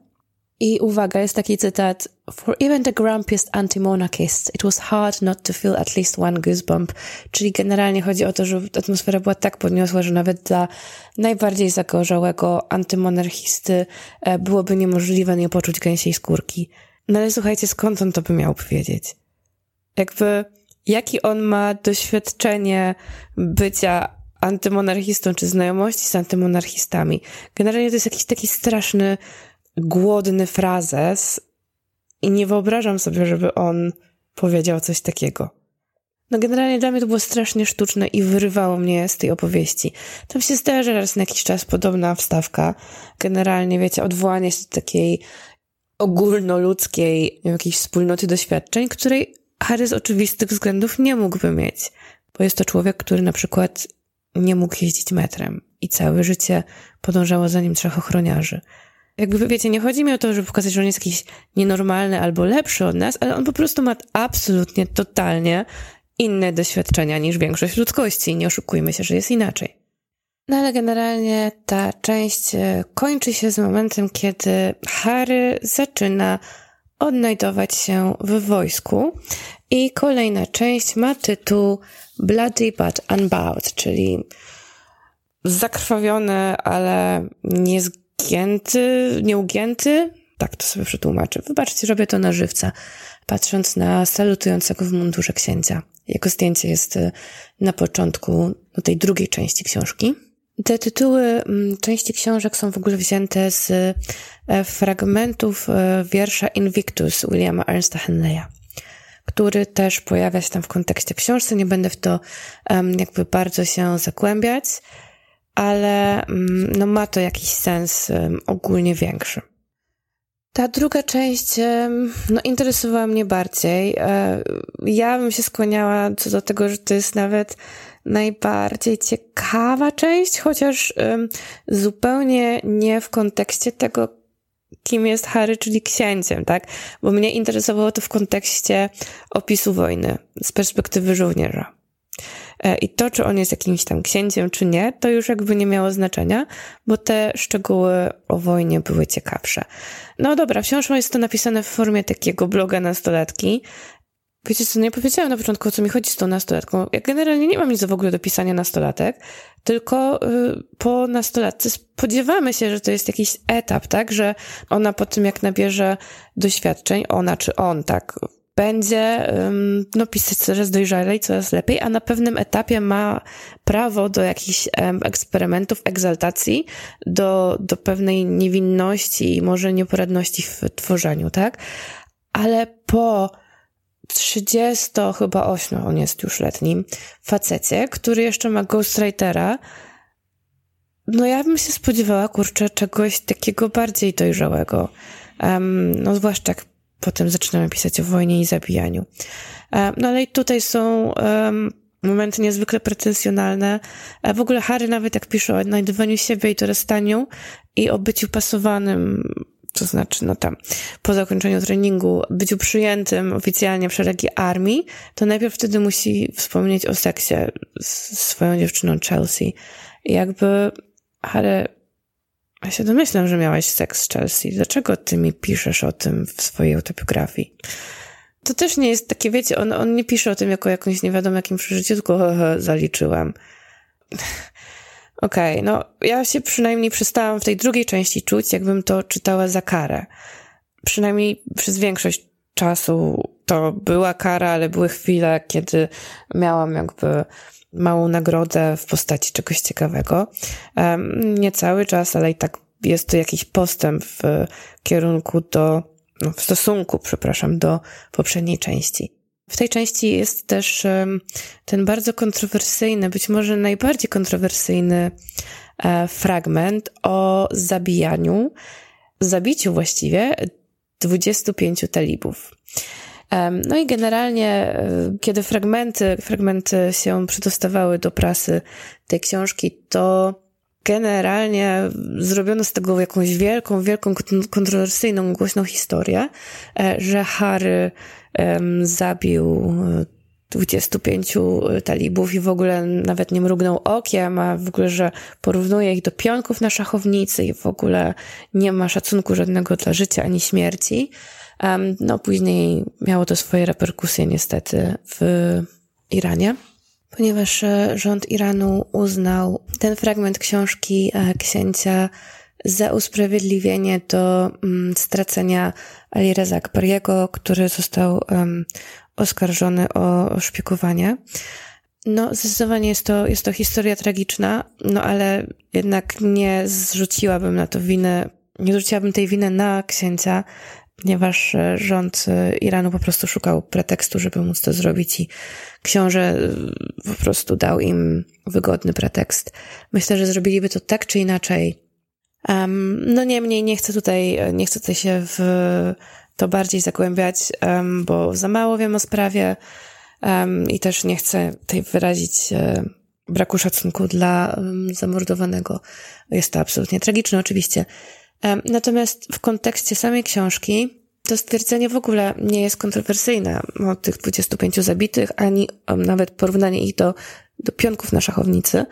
I 0.60 0.80
uwaga, 0.80 1.20
jest 1.20 1.36
taki 1.36 1.58
cytat. 1.58 2.08
For 2.32 2.56
even 2.60 2.82
the 2.82 2.92
grumpiest 2.92 3.48
anti-monarchists, 3.52 4.50
it 4.54 4.64
was 4.64 4.78
hard 4.78 5.22
not 5.22 5.42
to 5.42 5.52
feel 5.52 5.76
at 5.76 5.96
least 5.96 6.18
one 6.18 6.40
goosebump. 6.40 6.92
Czyli 7.30 7.52
generalnie 7.52 8.02
chodzi 8.02 8.24
o 8.24 8.32
to, 8.32 8.46
że 8.46 8.60
atmosfera 8.78 9.20
była 9.20 9.34
tak 9.34 9.56
podniosła, 9.56 10.02
że 10.02 10.12
nawet 10.12 10.42
dla 10.42 10.68
najbardziej 11.18 11.70
zagorzałego 11.70 12.72
antymonarchisty 12.72 13.86
e, 14.20 14.38
byłoby 14.38 14.76
niemożliwe 14.76 15.36
nie 15.36 15.48
poczuć 15.48 15.80
gęsiej 15.80 16.12
skórki. 16.12 16.70
No 17.08 17.18
ale 17.18 17.30
słuchajcie, 17.30 17.66
skąd 17.66 18.02
on 18.02 18.12
to 18.12 18.22
by 18.22 18.32
miał 18.32 18.54
powiedzieć? 18.54 19.16
Jakby, 19.96 20.44
jaki 20.86 21.22
on 21.22 21.40
ma 21.40 21.74
doświadczenie 21.74 22.94
bycia 23.36 24.08
antymonarchistą, 24.40 25.34
czy 25.34 25.46
znajomości 25.46 26.08
z 26.08 26.16
antymonarchistami. 26.16 27.20
Generalnie 27.54 27.88
to 27.88 27.96
jest 27.96 28.06
jakiś 28.06 28.24
taki 28.24 28.46
straszny 28.46 29.18
głodny 29.76 30.46
frazes 30.46 31.40
i 32.24 32.30
nie 32.30 32.46
wyobrażam 32.46 32.98
sobie, 32.98 33.26
żeby 33.26 33.54
on 33.54 33.92
powiedział 34.34 34.80
coś 34.80 35.00
takiego. 35.00 35.50
No 36.30 36.38
generalnie 36.38 36.78
dla 36.78 36.90
mnie 36.90 37.00
to 37.00 37.06
było 37.06 37.20
strasznie 37.20 37.66
sztuczne 37.66 38.06
i 38.06 38.22
wyrywało 38.22 38.76
mnie 38.76 39.08
z 39.08 39.16
tej 39.16 39.30
opowieści. 39.30 39.92
Tam 40.28 40.42
się 40.42 40.56
zdarza 40.56 40.92
raz 40.92 41.16
na 41.16 41.22
jakiś 41.22 41.44
czas 41.44 41.64
podobna 41.64 42.14
wstawka. 42.14 42.74
Generalnie, 43.18 43.78
wiecie, 43.78 44.02
odwołanie 44.02 44.52
się 44.52 44.62
do 44.62 44.68
takiej 44.70 45.20
ogólnoludzkiej 45.98 47.40
jakiejś 47.44 47.76
wspólnoty 47.76 48.26
doświadczeń, 48.26 48.88
której 48.88 49.34
Harry 49.62 49.86
z 49.86 49.92
oczywistych 49.92 50.48
względów 50.48 50.98
nie 50.98 51.16
mógłby 51.16 51.50
mieć. 51.50 51.92
Bo 52.38 52.44
jest 52.44 52.56
to 52.56 52.64
człowiek, 52.64 52.96
który 52.96 53.22
na 53.22 53.32
przykład 53.32 53.88
nie 54.34 54.56
mógł 54.56 54.76
jeździć 54.82 55.12
metrem 55.12 55.60
i 55.80 55.88
całe 55.88 56.24
życie 56.24 56.62
podążało 57.00 57.48
za 57.48 57.60
nim 57.60 57.74
trzech 57.74 57.98
ochroniarzy. 57.98 58.60
Jakby 59.18 59.48
wiecie, 59.48 59.70
nie 59.70 59.80
chodzi 59.80 60.04
mi 60.04 60.12
o 60.12 60.18
to, 60.18 60.34
żeby 60.34 60.46
pokazać, 60.46 60.72
że 60.72 60.80
on 60.80 60.86
jest 60.86 60.98
jakiś 60.98 61.24
nienormalny 61.56 62.20
albo 62.20 62.44
lepszy 62.44 62.84
od 62.84 62.96
nas, 62.96 63.18
ale 63.20 63.36
on 63.36 63.44
po 63.44 63.52
prostu 63.52 63.82
ma 63.82 63.96
absolutnie, 64.12 64.86
totalnie 64.86 65.64
inne 66.18 66.52
doświadczenia 66.52 67.18
niż 67.18 67.38
większość 67.38 67.76
ludzkości. 67.76 68.36
Nie 68.36 68.46
oszukujmy 68.46 68.92
się, 68.92 69.04
że 69.04 69.14
jest 69.14 69.30
inaczej. 69.30 69.76
No 70.48 70.56
ale 70.56 70.72
generalnie 70.72 71.52
ta 71.66 71.92
część 71.92 72.54
e, 72.54 72.84
kończy 72.94 73.34
się 73.34 73.50
z 73.50 73.58
momentem, 73.58 74.08
kiedy 74.08 74.74
Harry 74.86 75.58
zaczyna 75.62 76.38
odnajdować 76.98 77.74
się 77.74 78.14
w 78.20 78.40
wojsku 78.46 79.18
i 79.70 79.90
kolejna 79.90 80.46
część 80.46 80.96
ma 80.96 81.14
tytuł 81.14 81.80
Bloody 82.18 82.72
but 82.78 83.00
Unbowed, 83.10 83.74
czyli 83.74 84.24
zakrwawiony, 85.44 86.56
ale 86.56 87.28
niezgięty, 87.44 88.03
nieugięty. 89.22 90.10
Tak 90.38 90.56
to 90.56 90.66
sobie 90.66 90.84
przetłumaczę. 90.84 91.42
Wybaczcie, 91.46 91.86
robię 91.86 92.06
to 92.06 92.18
na 92.18 92.32
żywca, 92.32 92.72
patrząc 93.26 93.76
na 93.76 94.06
salutującego 94.06 94.84
w 94.84 94.92
mundurze 94.92 95.32
księcia. 95.32 95.82
Jego 96.08 96.30
zdjęcie 96.30 96.68
jest 96.68 96.96
e, 96.96 97.12
na 97.60 97.72
początku 97.72 98.54
tej 98.84 98.96
drugiej 98.96 99.28
części 99.28 99.64
książki. 99.64 100.14
Te 100.64 100.78
tytuły 100.78 101.22
mm, 101.22 101.76
części 101.76 102.12
książek 102.12 102.56
są 102.56 102.70
w 102.70 102.76
ogóle 102.76 102.96
wzięte 102.96 103.50
z 103.50 103.70
e, 103.70 104.64
fragmentów 104.64 105.68
e, 105.68 106.04
wiersza 106.12 106.48
Invictus 106.48 107.26
Williama 107.30 107.64
Ernsta 107.64 107.98
Henleya, 107.98 108.42
który 109.24 109.66
też 109.66 110.00
pojawia 110.00 110.40
się 110.40 110.50
tam 110.50 110.62
w 110.62 110.68
kontekście 110.68 111.14
książki. 111.14 111.56
Nie 111.56 111.66
będę 111.66 111.90
w 111.90 111.96
to 111.96 112.20
jakby 112.98 113.24
bardzo 113.24 113.64
się 113.64 113.98
zagłębiać, 113.98 114.64
ale 115.54 116.26
mm, 116.26 116.72
no 116.78 116.86
ma 116.86 117.06
to 117.06 117.20
jakiś 117.20 117.48
sens 117.48 118.12
ogólnie 118.46 118.94
większy. 118.94 119.40
Ta 120.52 120.68
druga 120.68 121.02
część 121.02 121.56
no, 122.30 122.40
interesowała 122.44 123.06
mnie 123.06 123.24
bardziej. 123.24 123.94
E, 123.98 124.42
ja 124.86 125.18
bym 125.18 125.30
się 125.30 125.42
skłaniała 125.42 126.10
co 126.16 126.30
do 126.30 126.42
tego, 126.42 126.68
że 126.68 126.78
to 126.78 126.94
jest 126.94 127.14
nawet 127.14 127.56
najbardziej 128.04 128.98
ciekawa 128.98 129.92
część, 129.92 130.38
chociaż 130.38 130.94
zupełnie 131.68 132.60
nie 132.64 133.00
w 133.00 133.10
kontekście 133.10 133.72
tego, 133.72 134.08
kim 134.82 135.06
jest 135.06 135.26
Harry, 135.26 135.56
czyli 135.56 135.82
księciem, 135.82 136.44
tak? 136.44 136.66
Bo 137.02 137.10
mnie 137.10 137.30
interesowało 137.30 137.92
to 137.92 138.00
w 138.00 138.08
kontekście 138.08 138.90
opisu 139.30 139.72
wojny 139.72 140.18
z 140.42 140.52
perspektywy 140.52 141.14
żołnierza. 141.14 141.83
E, 142.64 142.76
I 142.76 142.88
to, 142.88 143.10
czy 143.10 143.24
on 143.24 143.38
jest 143.38 143.50
jakimś 143.50 143.84
tam 143.84 144.02
księciem, 144.02 144.50
czy 144.50 144.66
nie, 144.66 144.92
to 145.00 145.08
już 145.08 145.28
jakby 145.28 145.56
nie 145.56 145.66
miało 145.66 145.90
znaczenia, 145.90 146.46
bo 146.86 146.96
te 146.96 147.32
szczegóły 147.34 148.08
o 148.28 148.38
wojnie 148.38 148.80
były 148.80 149.06
ciekawsze. 149.06 149.64
No 150.18 150.36
dobra, 150.36 150.62
wciąż 150.62 150.90
jest 150.90 151.12
to 151.12 151.18
napisane 151.18 151.62
w 151.62 151.66
formie 151.66 152.04
takiego 152.04 152.48
bloga 152.48 152.80
nastolatki, 152.80 153.62
Wiecie 154.46 154.66
co, 154.66 154.80
nie 154.80 154.90
powiedziałam 154.90 155.30
na 155.30 155.36
początku, 155.36 155.68
o 155.68 155.72
co 155.72 155.82
mi 155.82 155.88
chodzi 155.88 156.10
z 156.10 156.16
tą 156.16 156.26
nastolatką. 156.26 156.86
Ja 156.92 157.00
generalnie 157.00 157.46
nie 157.46 157.58
mam 157.58 157.70
nic 157.70 157.84
w 157.84 157.92
ogóle 157.92 158.10
do 158.10 158.18
pisania 158.18 158.54
nastolatek, 158.54 159.20
tylko 159.64 160.20
y, 160.22 160.62
po 160.78 161.06
nastolatce 161.06 161.70
spodziewamy 161.70 162.52
się, 162.52 162.70
że 162.70 162.80
to 162.80 162.90
jest 162.90 163.08
jakiś 163.08 163.36
etap, 163.48 163.86
tak? 163.86 164.12
Że 164.12 164.34
ona 164.70 164.92
po 164.92 165.06
tym, 165.06 165.24
jak 165.24 165.42
nabierze 165.42 165.96
doświadczeń, 166.36 167.04
ona 167.08 167.36
czy 167.36 167.56
on, 167.56 167.84
tak, 167.84 168.18
będzie 168.56 169.32
no, 169.96 170.06
pisać 170.06 170.38
coraz 170.38 170.70
dojrzalej, 170.70 171.20
coraz 171.20 171.52
lepiej, 171.52 171.80
a 171.80 171.88
na 171.88 172.00
pewnym 172.00 172.38
etapie 172.38 172.80
ma 172.80 173.20
prawo 173.64 174.08
do 174.08 174.22
jakichś 174.22 174.68
ym, 174.80 175.00
eksperymentów, 175.04 175.82
egzaltacji, 175.84 176.66
do, 177.06 177.56
do 177.60 177.76
pewnej 177.76 178.24
niewinności 178.24 179.36
i 179.36 179.42
może 179.42 179.72
nieporadności 179.72 180.42
w 180.42 180.60
tworzeniu, 180.74 181.30
tak? 181.30 181.58
Ale 182.32 182.66
po 182.86 183.30
30 184.08 184.90
chyba 185.18 185.46
8, 185.46 185.86
on 185.86 185.98
jest 185.98 186.22
już 186.22 186.40
letnim, 186.40 186.84
facecie, 187.22 187.88
który 187.88 188.22
jeszcze 188.22 188.50
ma 188.50 188.64
ghostwritera, 188.64 189.58
no 191.06 191.26
ja 191.26 191.44
bym 191.44 191.58
się 191.58 191.72
spodziewała, 191.72 192.28
kurczę, 192.28 192.70
czegoś 192.70 193.20
takiego 193.20 193.68
bardziej 193.68 194.14
dojrzałego. 194.14 194.88
Um, 195.42 196.02
no 196.02 196.14
zwłaszcza 196.14 196.50
jak 196.50 196.64
potem 197.04 197.30
zaczynamy 197.30 197.68
pisać 197.68 198.00
o 198.00 198.04
wojnie 198.04 198.40
i 198.40 198.44
zabijaniu. 198.44 199.04
Um, 199.72 199.94
no 199.96 200.08
ale 200.08 200.22
i 200.22 200.26
tutaj 200.26 200.60
są 200.60 201.12
um, 201.12 201.70
momenty 202.02 202.42
niezwykle 202.42 202.80
pretensjonalne. 202.80 203.80
A 204.22 204.32
w 204.32 204.40
ogóle 204.40 204.60
Harry 204.60 204.88
nawet 204.88 205.14
jak 205.14 205.26
pisze 205.26 205.54
o 205.54 205.58
odnajdywaniu 205.58 206.16
siebie 206.16 206.50
i 206.50 206.56
to 206.56 206.66
rozstaniu 206.66 207.26
i 207.76 207.90
o 207.90 207.98
byciu 207.98 208.28
pasowanym 208.28 209.22
to 209.72 209.84
znaczy, 209.84 210.24
no 210.24 210.36
tam, 210.36 210.56
po 211.02 211.14
zakończeniu 211.14 211.60
treningu, 211.60 212.22
byciu 212.30 212.56
przyjętym 212.56 213.32
oficjalnie 213.32 213.88
w 213.88 213.94
szeregi 213.94 214.28
armii, 214.36 214.86
to 215.14 215.26
najpierw 215.26 215.54
wtedy 215.54 215.80
musi 215.80 216.32
wspomnieć 216.36 216.86
o 216.86 216.94
seksie 216.94 217.34
z 217.80 218.18
swoją 218.18 218.58
dziewczyną 218.58 218.96
Chelsea. 219.08 219.54
I 220.04 220.12
jakby, 220.12 220.70
ale 221.22 221.68
ja 222.64 222.70
się 222.70 222.84
domyślam, 222.84 223.28
że 223.28 223.36
miałaś 223.36 223.64
seks 223.64 224.02
z 224.02 224.08
Chelsea. 224.08 224.50
Dlaczego 224.50 224.96
ty 224.96 225.16
mi 225.16 225.32
piszesz 225.32 225.84
o 225.84 225.92
tym 225.92 226.26
w 226.26 226.42
swojej 226.42 226.74
autobiografii? 226.74 227.56
To 228.44 228.54
też 228.54 228.76
nie 228.76 228.88
jest 228.88 229.08
takie, 229.08 229.30
wiecie, 229.30 229.58
on, 229.58 229.72
on 229.72 229.94
nie 229.94 230.04
pisze 230.04 230.30
o 230.30 230.34
tym 230.34 230.50
jako 230.50 230.68
jakąś 230.68 231.02
nie 231.02 231.10
wiadomo 231.10 231.36
jakim 231.36 231.56
przeżyciu, 231.56 231.94
tylko 231.94 232.30
zaliczyłam. 232.58 233.34
Okej, 235.22 235.60
okay, 235.60 235.62
no 235.62 235.84
ja 236.00 236.24
się 236.24 236.40
przynajmniej 236.40 236.90
przestałam 236.90 237.40
w 237.40 237.44
tej 237.44 237.56
drugiej 237.56 237.84
części 237.84 238.22
czuć, 238.22 238.52
jakbym 238.52 238.82
to 238.82 239.02
czytała 239.02 239.48
za 239.48 239.62
karę. 239.62 240.06
Przynajmniej 240.86 241.42
przez 241.56 241.78
większość 241.78 242.26
czasu 242.54 243.28
to 243.46 243.72
była 243.72 244.14
kara, 244.14 244.50
ale 244.50 244.68
były 244.68 244.88
chwile, 244.88 245.40
kiedy 245.48 245.88
miałam 246.34 246.74
jakby 246.74 247.24
małą 247.74 248.08
nagrodę 248.08 248.76
w 248.76 248.86
postaci 248.86 249.32
czegoś 249.32 249.60
ciekawego. 249.60 250.30
Nie 251.24 251.52
cały 251.52 251.86
czas, 251.86 252.16
ale 252.16 252.30
i 252.30 252.34
tak 252.34 252.58
jest 252.82 253.08
to 253.08 253.16
jakiś 253.16 253.44
postęp 253.44 254.04
w 254.04 254.20
kierunku 254.82 255.40
do, 255.40 255.82
no, 256.20 256.32
w 256.32 256.40
stosunku, 256.40 256.98
przepraszam, 256.98 257.58
do 257.58 257.80
poprzedniej 258.12 258.58
części. 258.58 259.14
W 259.50 259.56
tej 259.56 259.68
części 259.68 260.12
jest 260.12 260.46
też 260.46 260.86
ten 261.64 261.84
bardzo 261.84 262.12
kontrowersyjny, 262.12 263.10
być 263.10 263.28
może 263.28 263.56
najbardziej 263.56 264.08
kontrowersyjny 264.08 265.10
e, 265.78 266.08
fragment 266.08 266.90
o 267.02 267.48
zabijaniu, 267.50 268.52
zabiciu 269.20 269.72
właściwie 269.72 270.34
25 271.00 271.84
talibów. 271.90 272.54
No 273.68 273.76
i 273.76 273.86
generalnie, 273.86 274.48
e, 274.48 275.16
kiedy 275.20 275.42
fragmenty, 275.42 276.16
fragmenty 276.20 276.88
się 276.92 277.26
przedostawały 277.26 277.98
do 277.98 278.10
prasy 278.10 278.60
tej 279.06 279.20
książki, 279.20 279.78
to 279.88 280.34
generalnie 280.84 281.82
zrobiono 282.18 282.64
z 282.64 282.72
tego 282.72 283.00
jakąś 283.00 283.36
wielką, 283.36 283.82
wielką, 283.82 284.14
kontrowersyjną, 284.50 285.32
głośną 285.32 285.64
historię, 285.64 286.28
e, 286.80 286.96
że 286.98 287.24
Harry 287.24 287.90
zabił 288.82 289.74
25 290.54 291.36
e, 291.36 291.80
talibów 291.80 292.34
i 292.34 292.40
w 292.40 292.48
ogóle 292.48 292.86
nawet 292.86 293.32
nie 293.32 293.40
mrugnął 293.40 293.80
okiem, 293.84 294.38
a 294.38 294.56
w 294.56 294.68
ogóle, 294.68 294.88
że 294.88 295.10
porównuje 295.40 295.92
ich 295.92 296.02
do 296.02 296.10
pionków 296.10 296.60
na 296.60 296.70
szachownicy 296.70 297.44
i 297.44 297.54
w 297.54 297.66
ogóle 297.66 298.14
nie 298.54 298.72
ma 298.72 298.88
szacunku 298.88 299.34
żadnego 299.34 299.76
dla 299.76 299.92
życia 299.92 300.22
ani 300.22 300.40
śmierci. 300.40 301.10
No 302.00 302.18
później 302.18 302.84
miało 303.00 303.26
to 303.26 303.36
swoje 303.36 303.66
reperkusje 303.66 304.26
niestety 304.26 304.94
w 305.06 305.20
Iranie 306.10 306.54
ponieważ 307.16 307.64
e, 307.64 307.98
rząd 307.98 308.30
Iranu 308.30 308.86
uznał 308.92 309.64
ten 309.78 309.96
fragment 309.96 310.38
książki 310.38 311.10
e, 311.14 311.34
księcia 311.34 312.10
za 312.64 312.92
usprawiedliwienie 312.92 314.00
do 314.08 314.50
um, 314.62 314.94
stracenia 314.96 315.72
Ali 316.10 316.34
Reza 316.34 316.56
Akbariego, 316.56 317.28
który 317.28 317.68
został 317.68 318.20
oskarżony 319.16 319.88
o, 319.88 320.30
o 320.30 320.40
szpiegowanie. 320.40 321.16
No, 322.06 322.34
zdecydowanie 322.34 322.88
jest 322.88 323.06
to, 323.06 323.26
jest 323.26 323.44
to 323.44 323.52
historia 323.52 323.96
tragiczna, 323.96 324.64
no 324.84 325.02
ale 325.02 325.46
jednak 325.72 326.20
nie 326.20 326.62
zrzuciłabym 326.66 327.54
na 327.54 327.66
to 327.66 327.80
winę, 327.80 328.30
nie 328.58 328.72
zrzuciłabym 328.72 329.12
tej 329.12 329.28
winy 329.28 329.50
na 329.50 329.82
księcia, 329.82 330.44
ponieważ 330.96 331.54
e, 331.54 331.78
rząd 331.78 332.24
e, 332.28 332.56
Iranu 332.56 332.90
po 332.90 332.98
prostu 332.98 333.26
szukał 333.26 333.62
pretekstu, 333.62 334.18
żeby 334.18 334.40
móc 334.40 334.60
to 334.60 334.72
zrobić 334.72 335.20
i 335.20 335.28
książę 335.82 336.20
e, 336.20 337.10
po 337.10 337.14
prostu 337.14 337.56
dał 337.56 337.80
im 337.80 338.24
wygodny 338.46 338.92
pretekst. 338.92 339.52
Myślę, 339.92 340.18
że 340.18 340.26
zrobiliby 340.26 340.68
to 340.68 340.80
tak 340.80 341.06
czy 341.06 341.18
inaczej. 341.18 341.78
Um, 342.48 343.14
no 343.14 343.24
niemniej 343.24 343.62
nie 343.62 343.76
chcę 343.76 343.92
tutaj, 343.92 344.38
nie 344.52 344.66
chcę 344.66 344.80
tutaj 344.80 344.94
się 344.94 345.22
w 345.26 345.38
to 346.36 346.48
bardziej 346.48 346.80
zagłębiać, 346.80 347.52
um, 347.62 348.04
bo 348.04 348.36
za 348.36 348.48
mało 348.48 348.78
wiem 348.78 348.94
o 348.94 348.98
sprawie 348.98 349.56
um, 350.22 350.70
i 350.70 350.80
też 350.80 351.04
nie 351.04 351.16
chcę 351.16 351.52
tutaj 351.60 351.82
wyrazić 351.82 352.52
braku 353.28 353.58
szacunku 353.58 354.08
dla 354.08 354.60
zamordowanego. 354.92 355.80
Jest 356.30 356.52
to 356.52 356.60
absolutnie 356.60 357.00
tragiczne 357.00 357.38
oczywiście. 357.38 357.84
Natomiast 358.64 359.34
w 359.34 359.38
kontekście 359.38 359.96
samej 359.96 360.24
książki 360.24 361.04
to 361.28 361.36
stwierdzenie 361.36 361.88
w 361.88 361.96
ogóle 361.96 362.34
nie 362.38 362.62
jest 362.62 362.76
kontrowersyjne. 362.76 363.60
O 363.90 363.96
tych 363.96 364.16
25 364.16 364.80
zabitych, 364.80 365.30
ani 365.36 365.68
nawet 365.96 366.30
porównanie 366.30 366.84
ich 366.84 366.94
do, 366.94 367.14
do 367.58 367.72
pionków 367.72 368.12
na 368.12 368.20
szachownicy, 368.20 368.86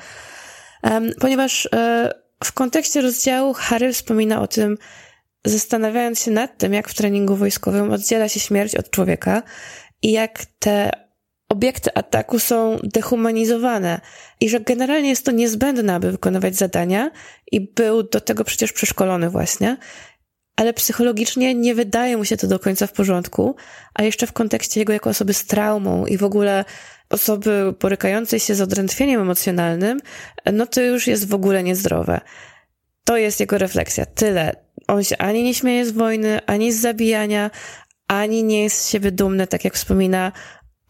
ponieważ 1.21 1.69
e, 1.73 2.11
w 2.45 2.53
kontekście 2.53 3.01
rozdziału 3.01 3.53
Harry 3.53 3.93
wspomina 3.93 4.43
o 4.43 4.47
tym, 4.47 4.79
zastanawiając 5.45 6.21
się 6.21 6.31
nad 6.31 6.59
tym, 6.59 6.73
jak 6.73 6.89
w 6.89 6.95
treningu 6.95 7.37
wojskowym 7.37 7.91
oddziela 7.93 8.29
się 8.29 8.41
śmierć 8.41 8.75
od 8.75 8.91
człowieka 8.91 9.43
i 10.03 10.13
jak 10.13 10.45
te 10.59 10.91
obiekty 11.53 11.95
ataku 11.95 12.39
są 12.39 12.79
dehumanizowane 12.83 14.01
i 14.41 14.49
że 14.49 14.61
generalnie 14.61 15.09
jest 15.09 15.25
to 15.25 15.33
niezbędne, 15.33 15.95
aby 15.95 16.13
wykonywać 16.13 16.57
zadania 16.57 17.11
i 17.53 17.61
był 17.61 18.03
do 18.03 18.21
tego 18.21 18.45
przecież 18.45 18.73
przeszkolony 18.73 19.31
właśnie, 19.31 19.77
ale 20.57 20.73
psychologicznie 20.73 21.55
nie 21.55 21.75
wydaje 21.75 22.17
mu 22.17 22.25
się 22.25 22.37
to 22.37 22.47
do 22.47 22.59
końca 22.59 22.87
w 22.87 22.93
porządku, 22.93 23.57
a 23.95 24.03
jeszcze 24.03 24.27
w 24.27 24.33
kontekście 24.33 24.81
jego 24.81 24.93
jako 24.93 25.11
osoby 25.11 25.35
z 25.35 25.45
traumą 25.47 26.07
i 26.07 26.17
w 26.17 26.25
ogóle 26.25 26.65
osoby 27.11 27.75
borykającej 27.81 28.41
się 28.41 28.55
z 28.55 28.61
odrętwieniem 28.61 29.21
emocjonalnym, 29.21 30.01
no 30.53 30.67
to 30.67 30.81
już 30.83 31.07
jest 31.07 31.29
w 31.29 31.35
ogóle 31.35 31.63
niezdrowe. 31.63 32.21
To 33.05 33.17
jest 33.17 33.41
jego 33.41 33.59
refleksja. 33.59 34.07
Tyle. 34.07 34.53
On 34.89 35.05
się 35.05 35.19
ani 35.19 35.43
nie 35.43 35.55
śmieje 35.55 35.87
z 35.87 35.91
wojny, 35.91 36.41
ani 36.47 36.73
z 36.73 36.81
zabijania, 36.81 37.51
ani 38.09 38.45
nie 38.45 38.63
jest 38.63 38.77
z 38.77 38.91
siebie 38.91 39.11
dumny, 39.11 39.47
tak 39.47 39.65
jak 39.65 39.75
wspomina, 39.75 40.33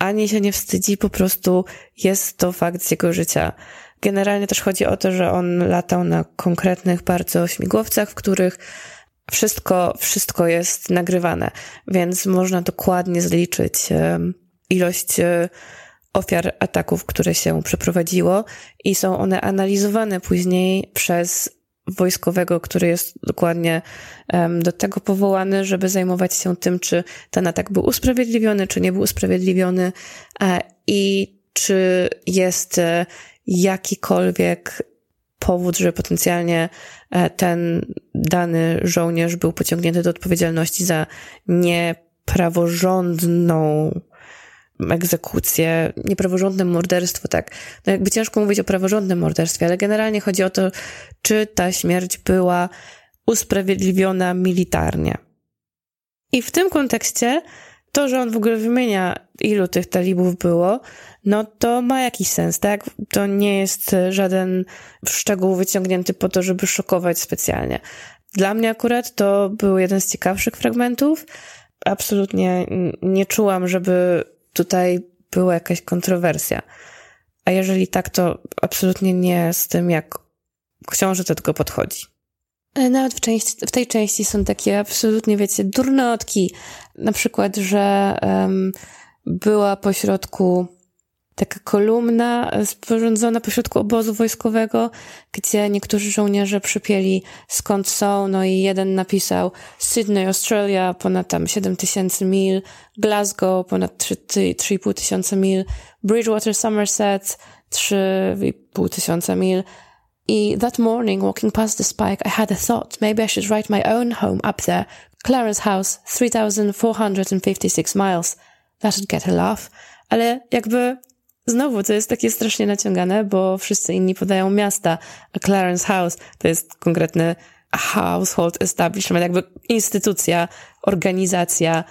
ani 0.02 0.28
się 0.28 0.40
nie 0.40 0.52
wstydzi, 0.52 0.96
po 0.96 1.10
prostu 1.10 1.64
jest 2.04 2.38
to 2.38 2.52
fakt 2.52 2.82
z 2.82 2.90
jego 2.90 3.12
życia. 3.12 3.52
Generalnie 4.00 4.46
też 4.46 4.60
chodzi 4.60 4.86
o 4.86 4.96
to, 4.96 5.12
że 5.12 5.30
on 5.30 5.68
latał 5.68 6.04
na 6.04 6.24
konkretnych 6.36 7.02
bardzo 7.02 7.46
śmigłowcach, 7.46 8.10
w 8.10 8.14
których 8.14 8.58
wszystko, 9.30 9.94
wszystko 9.98 10.46
jest 10.46 10.90
nagrywane, 10.90 11.50
więc 11.88 12.26
można 12.26 12.62
dokładnie 12.62 13.22
zliczyć 13.22 13.74
ilość 14.70 15.20
e, 15.20 15.48
ofiar 16.12 16.52
ataków, 16.60 17.04
które 17.04 17.34
się 17.34 17.62
przeprowadziło 17.62 18.44
i 18.84 18.94
są 18.94 19.18
one 19.18 19.40
analizowane 19.40 20.20
później 20.20 20.90
przez 20.94 21.50
wojskowego, 21.86 22.60
który 22.60 22.86
jest 22.86 23.18
dokładnie 23.22 23.82
do 24.60 24.72
tego 24.72 25.00
powołany, 25.00 25.64
żeby 25.64 25.88
zajmować 25.88 26.34
się 26.34 26.56
tym, 26.56 26.78
czy 26.78 27.04
ten 27.30 27.46
atak 27.46 27.72
był 27.72 27.84
usprawiedliwiony, 27.84 28.66
czy 28.66 28.80
nie 28.80 28.92
był 28.92 29.02
usprawiedliwiony 29.02 29.92
e, 30.42 30.60
i 30.86 31.32
czy 31.52 32.08
jest 32.26 32.78
e, 32.78 33.06
jakikolwiek 33.46 34.82
powód, 35.38 35.78
że 35.78 35.92
potencjalnie 35.92 36.68
e, 37.10 37.30
ten 37.30 37.86
dany 38.14 38.80
żołnierz 38.82 39.36
był 39.36 39.52
pociągnięty 39.52 40.02
do 40.02 40.10
odpowiedzialności 40.10 40.84
za 40.84 41.06
niepraworządną 41.48 43.90
egzekucję, 44.90 45.92
niepraworządne 46.04 46.64
morderstwo, 46.64 47.28
tak. 47.28 47.50
No 47.86 47.92
jakby 47.92 48.10
ciężko 48.10 48.40
mówić 48.40 48.60
o 48.60 48.64
praworządnym 48.64 49.18
morderstwie, 49.18 49.66
ale 49.66 49.76
generalnie 49.76 50.20
chodzi 50.20 50.42
o 50.42 50.50
to, 50.50 50.70
czy 51.22 51.46
ta 51.46 51.72
śmierć 51.72 52.18
była 52.18 52.68
usprawiedliwiona 53.26 54.34
militarnie. 54.34 55.18
I 56.32 56.42
w 56.42 56.50
tym 56.50 56.70
kontekście 56.70 57.42
to, 57.92 58.08
że 58.08 58.20
on 58.20 58.30
w 58.30 58.36
ogóle 58.36 58.56
wymienia, 58.56 59.16
ilu 59.40 59.68
tych 59.68 59.86
talibów 59.86 60.36
było, 60.36 60.80
no 61.24 61.44
to 61.44 61.82
ma 61.82 62.02
jakiś 62.02 62.28
sens, 62.28 62.58
tak? 62.58 62.84
To 63.08 63.26
nie 63.26 63.58
jest 63.58 63.96
żaden 64.10 64.64
szczegół 65.08 65.54
wyciągnięty 65.54 66.14
po 66.14 66.28
to, 66.28 66.42
żeby 66.42 66.66
szokować 66.66 67.18
specjalnie. 67.18 67.80
Dla 68.34 68.54
mnie 68.54 68.70
akurat 68.70 69.14
to 69.14 69.50
był 69.50 69.78
jeden 69.78 70.00
z 70.00 70.06
ciekawszych 70.06 70.56
fragmentów. 70.56 71.26
Absolutnie 71.84 72.66
nie 73.02 73.26
czułam, 73.26 73.68
żeby 73.68 74.24
tutaj 74.52 74.98
była 75.30 75.54
jakaś 75.54 75.82
kontrowersja. 75.82 76.62
A 77.44 77.50
jeżeli 77.50 77.88
tak, 77.88 78.10
to 78.10 78.38
absolutnie 78.62 79.14
nie 79.14 79.52
z 79.52 79.68
tym, 79.68 79.90
jak 79.90 80.18
książę 80.90 81.24
do 81.24 81.34
tego 81.34 81.54
podchodzi. 81.54 82.06
Nawet 82.90 83.14
w, 83.14 83.20
części, 83.20 83.66
w 83.66 83.70
tej 83.70 83.86
części 83.86 84.24
są 84.24 84.44
takie 84.44 84.78
absolutnie, 84.78 85.36
wiecie, 85.36 85.64
durnotki. 85.64 86.54
Na 86.98 87.12
przykład, 87.12 87.56
że 87.56 88.18
um, 88.22 88.72
była 89.26 89.76
pośrodku 89.76 90.66
taka 91.34 91.60
kolumna 91.64 92.50
sporządzona 92.64 93.40
pośrodku 93.40 93.78
obozu 93.78 94.14
wojskowego, 94.14 94.90
gdzie 95.32 95.70
niektórzy 95.70 96.10
żołnierze 96.10 96.60
przypieli 96.60 97.22
skąd 97.48 97.88
są, 97.88 98.28
no 98.28 98.44
i 98.44 98.58
jeden 98.58 98.94
napisał 98.94 99.52
Sydney, 99.78 100.26
Australia, 100.26 100.94
ponad 100.94 101.28
tam 101.28 101.46
7 101.46 101.76
tysięcy 101.76 102.24
mil, 102.24 102.62
Glasgow, 102.98 103.66
ponad 103.66 103.98
3,5 103.98 104.94
tysiąca 104.94 105.36
mil, 105.36 105.64
Bridgewater, 106.02 106.54
Somerset, 106.54 107.38
3,5 107.70 108.88
tysiąca 108.88 109.36
mil. 109.36 109.62
I 110.28 110.58
that 110.58 110.78
morning, 110.78 111.22
walking 111.22 111.52
past 111.52 111.78
the 111.78 111.84
spike, 111.84 112.26
I 112.26 112.28
had 112.28 112.52
a 112.52 112.54
thought, 112.54 113.00
maybe 113.00 113.24
I 113.24 113.28
should 113.28 113.50
write 113.50 113.68
my 113.70 113.82
own 113.82 114.12
home 114.12 114.40
up 114.50 114.62
there. 114.62 114.84
Clarence 115.24 115.60
House, 115.60 116.00
3,456 116.06 117.94
miles. 117.94 118.36
That 118.80 118.94
should 118.94 119.08
get 119.08 119.28
a 119.28 119.32
laugh. 119.32 119.70
Ale 120.08 120.40
jakby 120.50 120.96
Znowu, 121.46 121.82
to 121.82 121.92
jest 121.92 122.08
takie 122.08 122.30
strasznie 122.30 122.66
naciągane, 122.66 123.24
bo 123.24 123.58
wszyscy 123.58 123.94
inni 123.94 124.14
podają 124.14 124.50
miasta, 124.50 124.98
a 125.32 125.38
Clarence 125.38 125.86
House 125.86 126.16
to 126.38 126.48
jest 126.48 126.74
konkretny 126.74 127.36
household 127.76 128.62
establishment, 128.62 129.22
jakby 129.22 129.42
instytucja, 129.68 130.48
organizacja, 130.82 131.84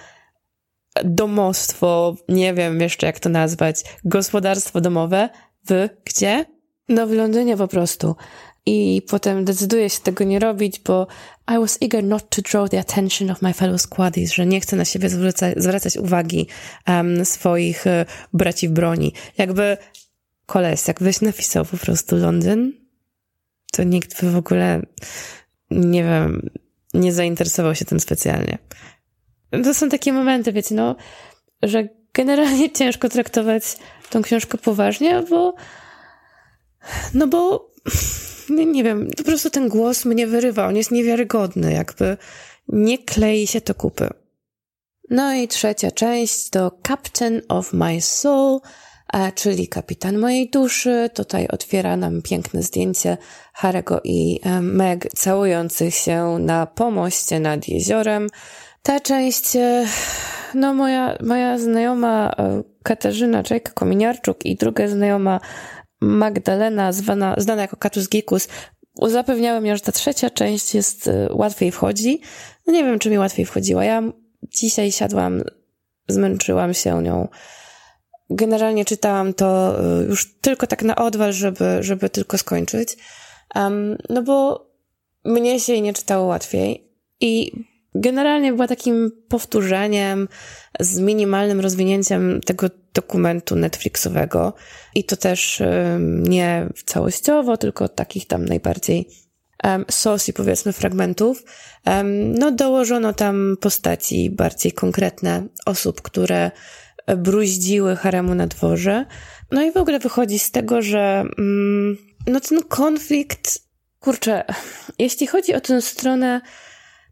domostwo, 1.04 2.16
nie 2.28 2.54
wiem 2.54 2.80
jeszcze 2.80 3.06
jak 3.06 3.20
to 3.20 3.28
nazwać, 3.28 3.82
gospodarstwo 4.04 4.80
domowe 4.80 5.28
w 5.68 5.88
gdzie? 6.04 6.44
No 6.88 7.06
w 7.06 7.12
Londynie 7.12 7.56
po 7.56 7.68
prostu. 7.68 8.16
I 8.66 9.02
potem 9.10 9.44
decyduje 9.44 9.90
się 9.90 10.00
tego 10.00 10.24
nie 10.24 10.38
robić, 10.38 10.80
bo 10.80 11.06
I 11.50 11.58
was 11.58 11.78
eager 11.80 12.04
not 12.04 12.30
to 12.30 12.42
draw 12.42 12.68
the 12.68 12.78
attention 12.78 13.30
of 13.30 13.42
my 13.42 13.52
fellow 13.52 13.80
squaddies, 13.80 14.34
że 14.34 14.46
nie 14.46 14.60
chcę 14.60 14.76
na 14.76 14.84
siebie 14.84 15.08
zwracać, 15.08 15.62
zwracać 15.62 15.96
uwagi 15.96 16.46
um, 16.88 17.24
swoich 17.24 17.84
uh, 17.86 18.12
braci 18.32 18.68
w 18.68 18.72
broni. 18.72 19.12
Jakby 19.38 19.76
koles, 20.46 20.88
jakbyś 20.88 21.20
napisał 21.20 21.64
po 21.64 21.76
prostu 21.76 22.16
Londyn, 22.16 22.72
to 23.72 23.82
nikt 23.82 24.20
by 24.20 24.30
w 24.30 24.36
ogóle, 24.36 24.82
nie 25.70 26.04
wiem, 26.04 26.50
nie 26.94 27.12
zainteresował 27.12 27.74
się 27.74 27.84
tym 27.84 28.00
specjalnie. 28.00 28.58
To 29.64 29.74
są 29.74 29.88
takie 29.88 30.12
momenty, 30.12 30.52
wiecie, 30.52 30.74
no, 30.74 30.96
że 31.62 31.88
generalnie 32.14 32.70
ciężko 32.78 33.08
traktować 33.08 33.76
tą 34.10 34.22
książkę 34.22 34.58
poważnie, 34.58 35.22
bo 35.30 35.54
no 37.14 37.26
bo 37.26 37.70
nie, 38.54 38.66
nie 38.66 38.84
wiem, 38.84 39.10
po 39.16 39.22
prostu 39.22 39.50
ten 39.50 39.68
głos 39.68 40.04
mnie 40.04 40.26
wyrywa, 40.26 40.66
on 40.66 40.76
jest 40.76 40.90
niewiarygodny, 40.90 41.72
jakby 41.72 42.16
nie 42.68 42.98
klei 42.98 43.46
się 43.46 43.60
to 43.60 43.74
kupy. 43.74 44.08
No 45.10 45.34
i 45.34 45.48
trzecia 45.48 45.90
część 45.90 46.50
to 46.50 46.78
Captain 46.88 47.42
of 47.48 47.72
My 47.72 48.00
Soul, 48.00 48.60
czyli 49.34 49.68
kapitan 49.68 50.18
mojej 50.18 50.50
duszy. 50.50 51.10
Tutaj 51.14 51.48
otwiera 51.48 51.96
nam 51.96 52.22
piękne 52.22 52.62
zdjęcie 52.62 53.16
Harego 53.52 54.00
i 54.04 54.40
Meg 54.60 55.08
całujących 55.16 55.94
się 55.94 56.36
na 56.40 56.66
pomoście 56.66 57.40
nad 57.40 57.68
jeziorem. 57.68 58.28
Ta 58.82 59.00
część, 59.00 59.56
e, 59.56 59.86
no 60.54 60.74
moja, 60.74 61.18
moja 61.20 61.58
znajoma 61.58 62.32
e, 62.38 62.62
Katarzyna 62.82 63.42
Czajka-Kominiarczuk 63.42 64.34
i 64.44 64.56
druga 64.56 64.88
znajoma 64.88 65.40
Magdalena, 66.02 66.92
zwana, 66.92 67.34
znana 67.38 67.62
jako 67.62 67.76
Katus 67.76 68.08
Gikus, 68.08 68.48
zapewniały 69.02 69.60
mnie, 69.60 69.76
że 69.76 69.82
ta 69.82 69.92
trzecia 69.92 70.30
część 70.30 70.74
jest 70.74 71.06
y, 71.06 71.28
łatwiej 71.30 71.72
wchodzi. 71.72 72.20
No 72.66 72.72
nie 72.72 72.84
wiem, 72.84 72.98
czy 72.98 73.10
mi 73.10 73.18
łatwiej 73.18 73.46
wchodziła. 73.46 73.84
Ja 73.84 74.02
dzisiaj 74.42 74.92
siadłam, 74.92 75.42
zmęczyłam 76.08 76.74
się 76.74 77.02
nią. 77.02 77.28
Generalnie 78.30 78.84
czytałam 78.84 79.34
to 79.34 79.78
y, 80.00 80.04
już 80.04 80.38
tylko 80.40 80.66
tak 80.66 80.82
na 80.82 80.96
odwal, 80.96 81.32
żeby, 81.32 81.78
żeby 81.80 82.10
tylko 82.10 82.38
skończyć. 82.38 82.96
Um, 83.54 83.98
no 84.08 84.22
bo 84.22 84.66
mnie 85.24 85.60
się 85.60 85.80
nie 85.80 85.92
czytało 85.92 86.26
łatwiej. 86.26 86.88
I 87.20 87.52
generalnie 87.94 88.52
była 88.52 88.68
takim 88.68 89.10
powtórzeniem 89.28 90.28
z 90.80 90.98
minimalnym 90.98 91.60
rozwinięciem 91.60 92.40
tego 92.46 92.68
dokumentu 92.94 93.56
Netflixowego 93.56 94.52
i 94.94 95.04
to 95.04 95.16
też 95.16 95.62
nie 96.28 96.68
całościowo, 96.86 97.56
tylko 97.56 97.88
takich 97.88 98.26
tam 98.26 98.44
najbardziej 98.44 99.08
um, 99.64 99.84
i 100.28 100.32
powiedzmy 100.32 100.72
fragmentów. 100.72 101.42
no 102.14 102.50
dołożono 102.50 103.12
tam 103.12 103.56
postaci 103.60 104.30
bardziej 104.30 104.72
konkretne 104.72 105.46
osób, 105.66 106.02
które 106.02 106.50
bruździły 107.16 107.96
haremu 107.96 108.34
na 108.34 108.46
dworze. 108.46 109.06
No 109.50 109.62
i 109.62 109.72
w 109.72 109.76
ogóle 109.76 109.98
wychodzi 109.98 110.38
z 110.38 110.50
tego, 110.50 110.82
że 110.82 111.24
mm, 111.38 111.96
no 112.26 112.40
ten 112.40 112.62
konflikt 112.62 113.62
Kurczę, 114.02 114.44
jeśli 114.98 115.26
chodzi 115.26 115.54
o 115.54 115.60
tę 115.60 115.82
stronę 115.82 116.40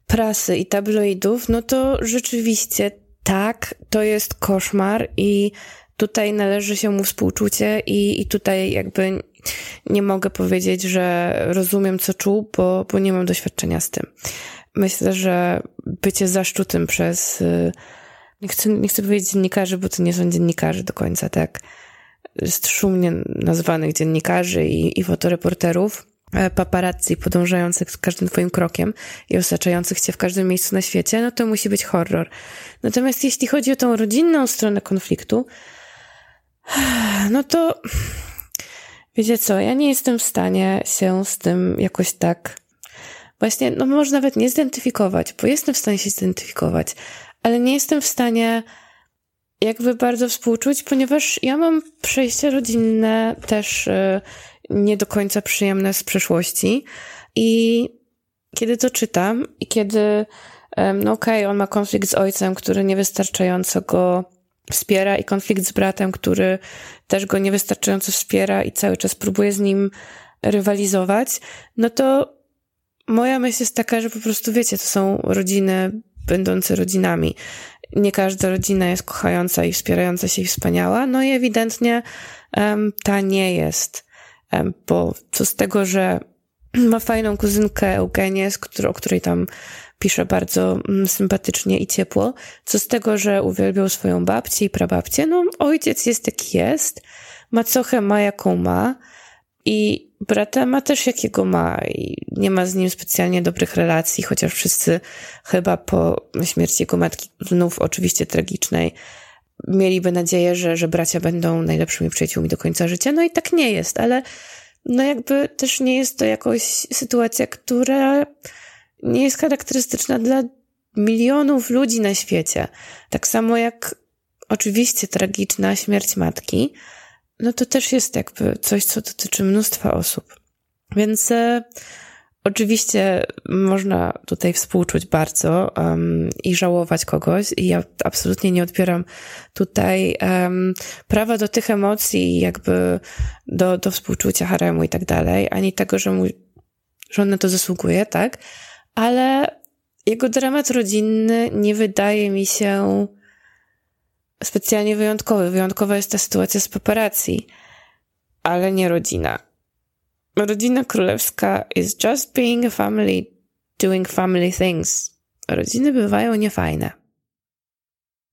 prasy 0.07 0.57
i 0.57 0.66
tabloidów, 0.66 1.49
no 1.49 1.62
to 1.62 2.05
rzeczywiście 2.05 2.90
tak, 3.22 3.74
to 3.90 4.02
jest 4.02 4.35
koszmar 4.35 5.09
i 5.16 5.52
tutaj 5.96 6.33
należy 6.33 6.76
się 6.76 6.90
mu 6.90 7.04
współczucie 7.04 7.80
i, 7.87 8.20
i 8.20 8.26
tutaj 8.26 8.72
jakby 8.72 9.22
nie 9.90 10.02
mogę 10.02 10.30
powiedzieć, 10.30 10.83
że 10.83 11.35
rozumiem, 11.46 11.98
co 11.98 12.14
czuł, 12.14 12.50
bo, 12.56 12.87
bo 12.92 12.98
nie 12.98 13.12
mam 13.12 13.26
doświadczenia 13.26 13.80
z 13.80 13.90
tym. 13.90 14.06
Myślę, 14.74 15.12
że 15.12 15.62
bycie 15.87 16.28
zaszczutym 16.28 16.87
przez, 16.87 17.40
y, 17.40 17.72
nie 18.42 18.48
chcę, 18.48 18.68
nie 18.68 18.88
chcę 18.88 19.02
powiedzieć 19.02 19.30
dziennikarzy, 19.30 19.78
bo 19.78 19.88
to 19.88 20.02
nie 20.02 20.12
są 20.12 20.30
dziennikarze 20.30 20.85
do 20.85 20.92
końca, 20.92 21.28
tak? 21.28 21.61
Jest 22.42 22.66
szumnie 22.66 23.12
nazwanych 23.26 23.92
dziennikarzy 23.92 24.64
i, 24.64 25.00
i 25.00 25.04
fotoreporterów, 25.04 26.06
paparazzi 26.55 27.16
podążających 27.16 27.90
z 27.90 27.97
każdym 27.97 28.29
twoim 28.29 28.51
krokiem 28.51 28.95
i 29.31 29.38
osaczających 29.38 30.01
cię 30.01 30.12
w 30.12 30.16
każdym 30.16 30.49
miejscu 30.49 30.75
na 30.75 30.83
świecie, 30.83 31.23
no 31.23 31.31
to 31.31 31.47
musi 31.47 31.69
być 31.69 31.85
horror. 31.85 32.31
Natomiast 32.83 33.25
jeśli 33.25 33.47
chodzi 33.47 33.73
o 33.73 33.77
tą 33.77 33.97
rodzinną 33.97 34.47
stronę 34.47 34.81
konfliktu, 34.81 35.47
no 37.31 37.45
to 37.45 37.83
wiecie 39.16 39.38
co, 39.38 39.61
ja 39.61 39.75
nie 39.75 39.88
jestem 39.88 40.19
w 40.19 40.23
stanie 40.23 40.83
się 40.85 41.25
z 41.25 41.38
tym 41.38 41.77
jakoś 41.81 42.12
tak 42.12 42.61
właśnie, 43.40 43.71
no 43.71 43.87
może 43.87 44.12
nawet 44.12 44.37
nie 44.37 44.51
zidentyfikować, 44.51 45.35
bo 45.43 45.47
jestem 45.47 45.75
w 45.75 45.79
stanie 45.79 45.99
się 45.99 46.11
zidentyfikować, 46.11 46.95
ale 47.43 47.61
nie 47.61 47.75
jestem 47.75 48.01
w 48.01 48.07
stanie 48.07 48.62
jakby 49.61 49.95
bardzo 49.95 50.29
współczuć, 50.29 50.83
ponieważ 50.83 51.40
ja 51.43 51.57
mam 51.57 51.83
przejście 52.03 52.51
rodzinne 52.51 53.37
też 53.47 53.87
y, 53.87 54.21
nie 54.70 54.96
do 54.96 55.06
końca 55.06 55.42
przyjemne 55.42 55.94
z 55.94 56.04
przeszłości. 56.04 56.85
I 57.37 57.88
kiedy 58.56 58.76
to 58.76 58.90
czytam 58.90 59.46
i 59.61 59.66
kiedy, 59.66 60.26
no 60.94 61.12
okej, 61.12 61.40
okay, 61.40 61.48
on 61.48 61.56
ma 61.56 61.66
konflikt 61.66 62.09
z 62.09 62.14
ojcem, 62.14 62.54
który 62.54 62.85
niewystarczająco 62.85 63.80
go 63.80 64.24
wspiera 64.72 65.16
i 65.16 65.24
konflikt 65.24 65.62
z 65.62 65.72
bratem, 65.72 66.12
który 66.12 66.59
też 67.06 67.26
go 67.26 67.38
niewystarczająco 67.38 68.12
wspiera 68.12 68.62
i 68.62 68.72
cały 68.72 68.96
czas 68.96 69.14
próbuje 69.14 69.52
z 69.52 69.61
nim 69.61 69.90
rywalizować, 70.42 71.40
no 71.76 71.90
to 71.90 72.35
moja 73.09 73.38
myśl 73.38 73.62
jest 73.62 73.76
taka, 73.76 74.00
że 74.00 74.11
po 74.11 74.18
prostu 74.18 74.52
wiecie, 74.52 74.78
to 74.78 74.85
są 74.85 75.20
rodziny 75.22 75.92
będące 76.26 76.76
rodzinami. 76.76 77.35
Nie 77.96 78.12
każda 78.12 78.50
rodzina 78.50 78.88
jest 78.88 79.02
kochająca 79.02 79.64
i 79.64 79.72
wspierająca 79.72 80.28
się 80.28 80.42
i 80.42 80.44
wspaniała, 80.44 81.06
no 81.06 81.22
i 81.22 81.30
ewidentnie 81.30 82.02
um, 82.56 82.92
ta 83.04 83.20
nie 83.20 83.54
jest, 83.54 84.04
bo 84.86 85.14
co 85.30 85.44
z 85.44 85.54
tego, 85.54 85.86
że 85.86 86.20
ma 86.90 86.98
fajną 87.00 87.36
kuzynkę 87.36 87.96
Eugenię, 87.96 88.48
o 88.88 88.94
której 88.94 89.20
tam 89.20 89.46
pisze 89.98 90.26
bardzo 90.26 90.78
mm, 90.88 91.08
sympatycznie 91.08 91.78
i 91.78 91.86
ciepło. 91.86 92.34
Co 92.64 92.78
z 92.78 92.86
tego, 92.86 93.18
że 93.18 93.42
uwielbiał 93.42 93.88
swoją 93.88 94.24
babcię 94.24 94.64
i 94.64 94.70
prababcię? 94.70 95.26
No, 95.26 95.44
ojciec 95.58 96.06
jest 96.06 96.26
jaki 96.26 96.58
jest, 96.58 97.02
macochę 97.50 98.00
ma 98.00 98.20
jaką 98.20 98.56
ma 98.56 98.94
i 99.64 100.10
brata 100.20 100.66
ma 100.66 100.80
też 100.80 101.06
jakiego 101.06 101.44
ma 101.44 101.78
i 101.88 102.16
nie 102.32 102.50
ma 102.50 102.66
z 102.66 102.74
nim 102.74 102.90
specjalnie 102.90 103.42
dobrych 103.42 103.76
relacji, 103.76 104.24
chociaż 104.24 104.54
wszyscy 104.54 105.00
chyba 105.44 105.76
po 105.76 106.30
śmierci 106.44 106.82
jego 106.82 106.96
matki, 106.96 107.28
znów 107.40 107.78
oczywiście 107.78 108.26
tragicznej, 108.26 108.94
mieliby 109.68 110.12
nadzieję, 110.12 110.57
że, 110.57 110.77
że 110.77 110.88
bracia 110.88 111.20
będą 111.20 111.62
najlepszymi 111.62 112.11
przyjaciółmi 112.11 112.49
do 112.49 112.57
końca 112.57 112.88
życia. 112.88 113.12
No 113.12 113.23
i 113.23 113.31
tak 113.31 113.53
nie 113.53 113.73
jest, 113.73 114.01
ale 114.01 114.23
no 114.85 115.03
jakby 115.03 115.49
też 115.49 115.81
nie 115.81 115.96
jest 115.96 116.18
to 116.18 116.25
jakoś 116.25 116.62
sytuacja, 116.92 117.46
która 117.46 118.27
nie 119.03 119.23
jest 119.25 119.38
charakterystyczna 119.38 120.18
dla 120.18 120.42
milionów 120.96 121.70
ludzi 121.70 122.01
na 122.01 122.14
świecie. 122.14 122.68
Tak 123.11 123.27
samo 123.27 123.57
jak 123.57 123.94
oczywiście 124.49 125.09
tragiczna 125.09 125.77
śmierć 125.77 126.16
matki, 126.16 126.73
no 127.40 127.53
to 127.53 127.66
też 127.66 127.92
jest 127.92 128.16
jakby 128.16 128.59
coś, 128.61 128.85
co 128.85 129.01
dotyczy 129.01 129.44
mnóstwa 129.44 129.94
osób. 129.94 130.40
Więc 130.96 131.31
e, 131.31 131.64
oczywiście 132.44 133.26
można 133.48 134.12
tutaj 134.26 134.53
współczuć 134.53 135.07
bardzo 135.07 135.72
um, 135.76 136.29
i 136.44 136.57
żałować 136.57 137.05
kogoś 137.05 137.55
i 137.57 137.66
ja 137.66 137.83
absolutnie 138.05 138.50
nie 138.50 138.62
odbieram 138.62 139.05
tutaj 139.55 140.16
um, 140.22 140.74
prawa 141.09 141.38
do 141.38 141.48
tych 141.48 141.70
emocji 141.70 142.40
jakby 142.40 143.00
do, 143.46 143.79
do 143.79 143.90
współczucia 143.90 144.46
haremu 144.46 144.83
i 144.83 144.88
tak 144.88 145.05
dalej, 145.05 145.48
ani 145.50 145.72
tego, 145.72 145.98
że, 145.98 146.12
mu, 146.12 146.24
że 147.11 147.22
on 147.22 147.29
na 147.29 147.38
to 147.38 147.48
zasługuje, 147.48 148.07
tak? 148.07 148.38
ale 148.94 149.46
jego 150.07 150.29
dramat 150.29 150.70
rodzinny 150.70 151.50
nie 151.53 151.74
wydaje 151.74 152.31
mi 152.31 152.46
się 152.46 153.07
specjalnie 154.44 154.96
wyjątkowy. 154.96 155.50
Wyjątkowa 155.50 155.96
jest 155.96 156.11
ta 156.11 156.18
sytuacja 156.18 156.61
z 156.61 156.68
paparazzi, 156.68 157.46
ale 158.42 158.72
nie 158.72 158.88
rodzina. 158.88 159.38
Rodzina 160.46 160.85
królewska 160.85 161.64
is 161.76 161.96
just 162.05 162.33
being 162.33 162.64
a 162.64 162.70
family, 162.70 163.26
doing 163.79 164.09
family 164.09 164.53
things. 164.53 165.20
Rodziny 165.48 165.92
bywają 165.92 166.35
niefajne. 166.35 166.92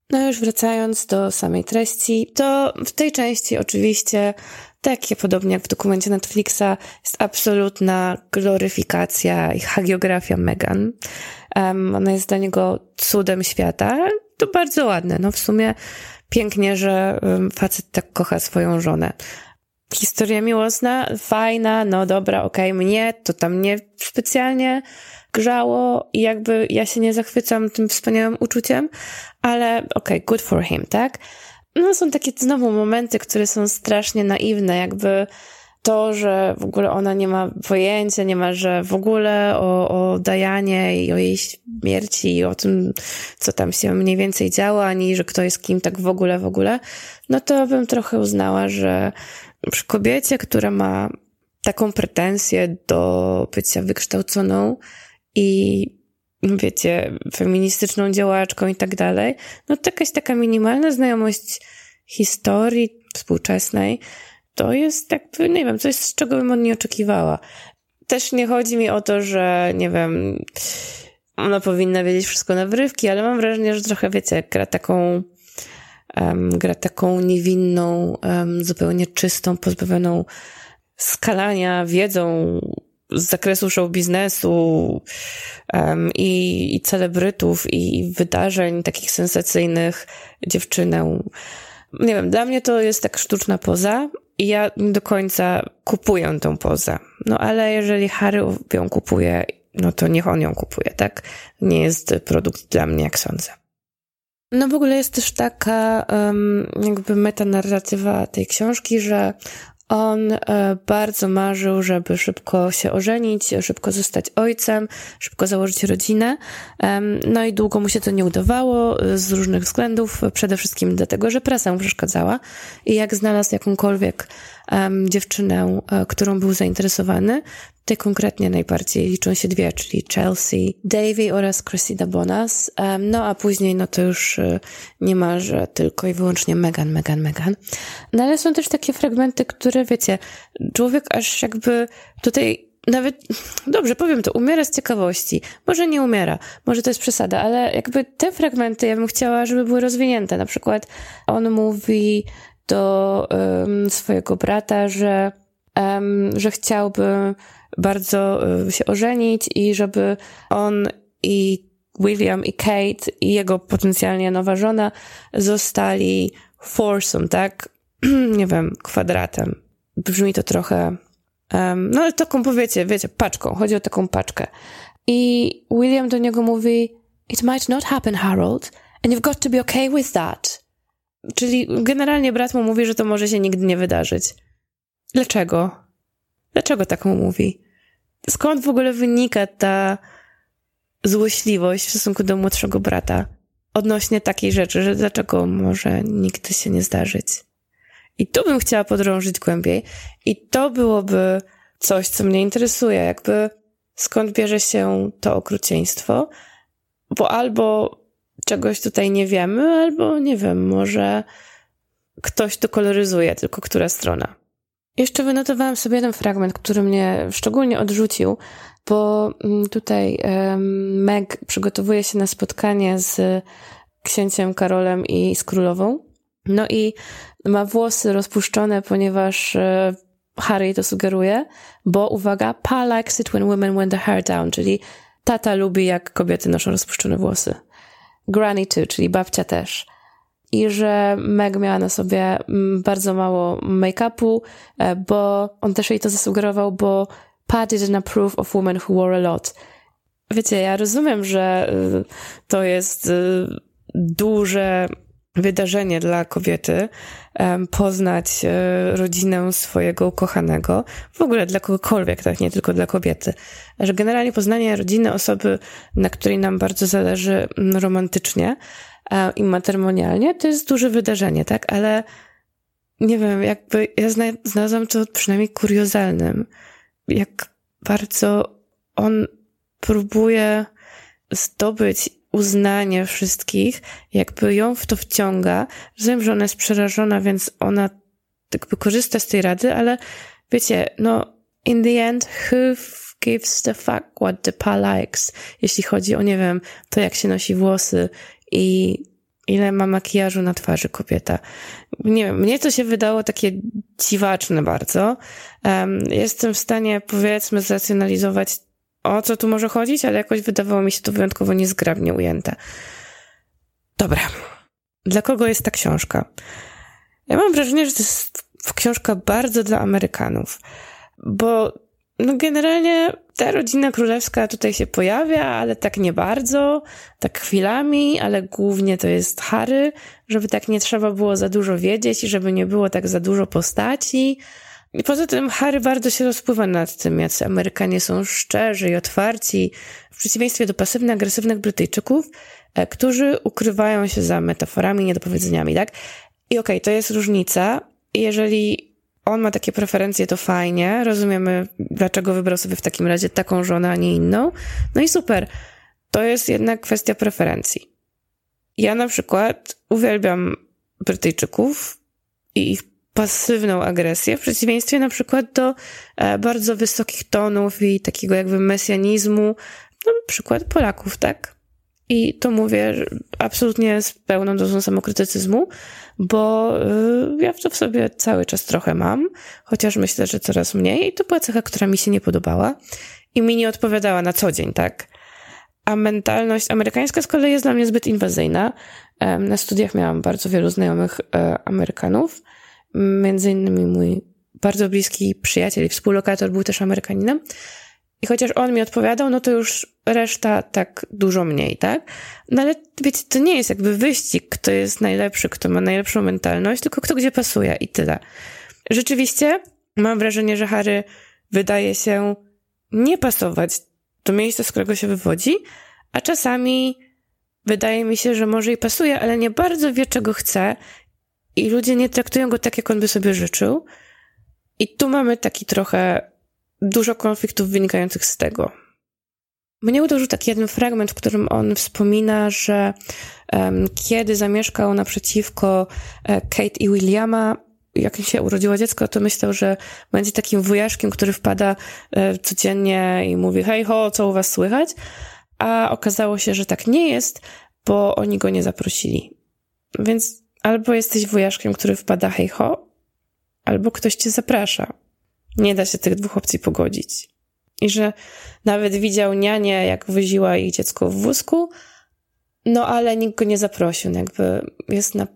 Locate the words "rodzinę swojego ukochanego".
258.95-260.83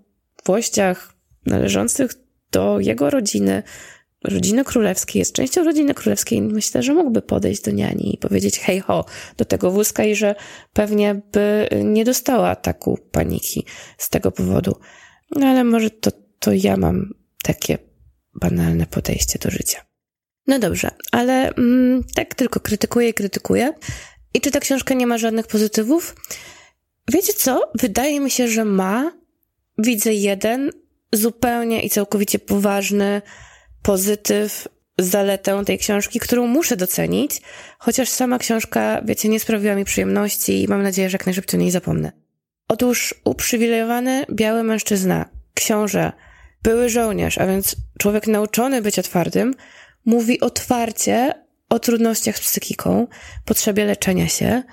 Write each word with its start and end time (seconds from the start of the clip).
włościach 0.45 1.13
należących 1.45 2.11
do 2.51 2.79
jego 2.79 3.09
rodziny, 3.09 3.63
rodziny 4.23 4.63
królewskiej, 4.63 5.19
jest 5.19 5.35
częścią 5.35 5.63
rodziny 5.63 5.93
królewskiej. 5.93 6.41
Myślę, 6.41 6.83
że 6.83 6.93
mógłby 6.93 7.21
podejść 7.21 7.61
do 7.61 7.71
niani 7.71 8.15
i 8.15 8.17
powiedzieć 8.17 8.59
hej 8.59 8.79
ho 8.79 9.05
do 9.37 9.45
tego 9.45 9.71
wózka 9.71 10.03
i 10.03 10.15
że 10.15 10.35
pewnie 10.73 11.21
by 11.31 11.69
nie 11.83 12.05
dostała 12.05 12.49
ataku 12.49 12.99
paniki 13.11 13.65
z 13.97 14.09
tego 14.09 14.31
powodu. 14.31 14.75
No 15.35 15.47
ale 15.47 15.63
może 15.63 15.89
to, 15.89 16.11
to 16.39 16.51
ja 16.53 16.77
mam 16.77 17.13
takie 17.43 17.77
banalne 18.33 18.85
podejście 18.85 19.39
do 19.39 19.51
życia. 19.51 19.85
No 20.47 20.59
dobrze, 20.59 20.91
ale 21.11 21.53
mm, 21.53 22.03
tak 22.15 22.35
tylko 22.35 22.59
krytykuję 22.59 23.09
i 23.09 23.13
krytykuję. 23.13 23.73
I 24.33 24.41
czy 24.41 24.51
ta 24.51 24.59
książka 24.59 24.93
nie 24.93 25.07
ma 25.07 25.17
żadnych 25.17 25.47
pozytywów? 25.47 26.15
Wiecie 27.11 27.33
co? 27.33 27.71
Wydaje 27.75 28.19
mi 28.19 28.31
się, 28.31 28.47
że 28.47 28.65
ma. 28.65 29.11
Widzę 29.77 30.13
jeden 30.13 30.71
zupełnie 31.13 31.81
i 31.81 31.89
całkowicie 31.89 32.39
poważny 32.39 33.21
pozytyw, 33.81 34.67
zaletę 34.99 35.65
tej 35.65 35.77
książki, 35.77 36.19
którą 36.19 36.47
muszę 36.47 36.77
docenić, 36.77 37.41
chociaż 37.79 38.09
sama 38.09 38.37
książka, 38.37 39.01
wiecie, 39.05 39.29
nie 39.29 39.39
sprawiła 39.39 39.75
mi 39.75 39.85
przyjemności 39.85 40.63
i 40.63 40.67
mam 40.67 40.83
nadzieję, 40.83 41.09
że 41.09 41.15
jak 41.15 41.25
najszybciej 41.25 41.59
o 41.59 41.61
niej 41.61 41.71
zapomnę. 41.71 42.20
Otóż 42.71 43.15
uprzywilejowany 43.23 44.25
biały 44.31 44.63
mężczyzna, 44.63 45.25
książę, 45.53 46.11
były 46.63 46.89
żołnierz, 46.89 47.37
a 47.37 47.47
więc 47.47 47.75
człowiek 47.99 48.27
nauczony 48.27 48.81
być 48.81 48.99
otwartym, 48.99 49.55
mówi 50.05 50.39
otwarcie 50.39 51.33
o 51.69 51.79
trudnościach 51.79 52.37
z 52.37 52.41
psychiką, 52.41 53.07
potrzebie 53.45 53.85
leczenia 53.85 54.27
się, 54.27 54.63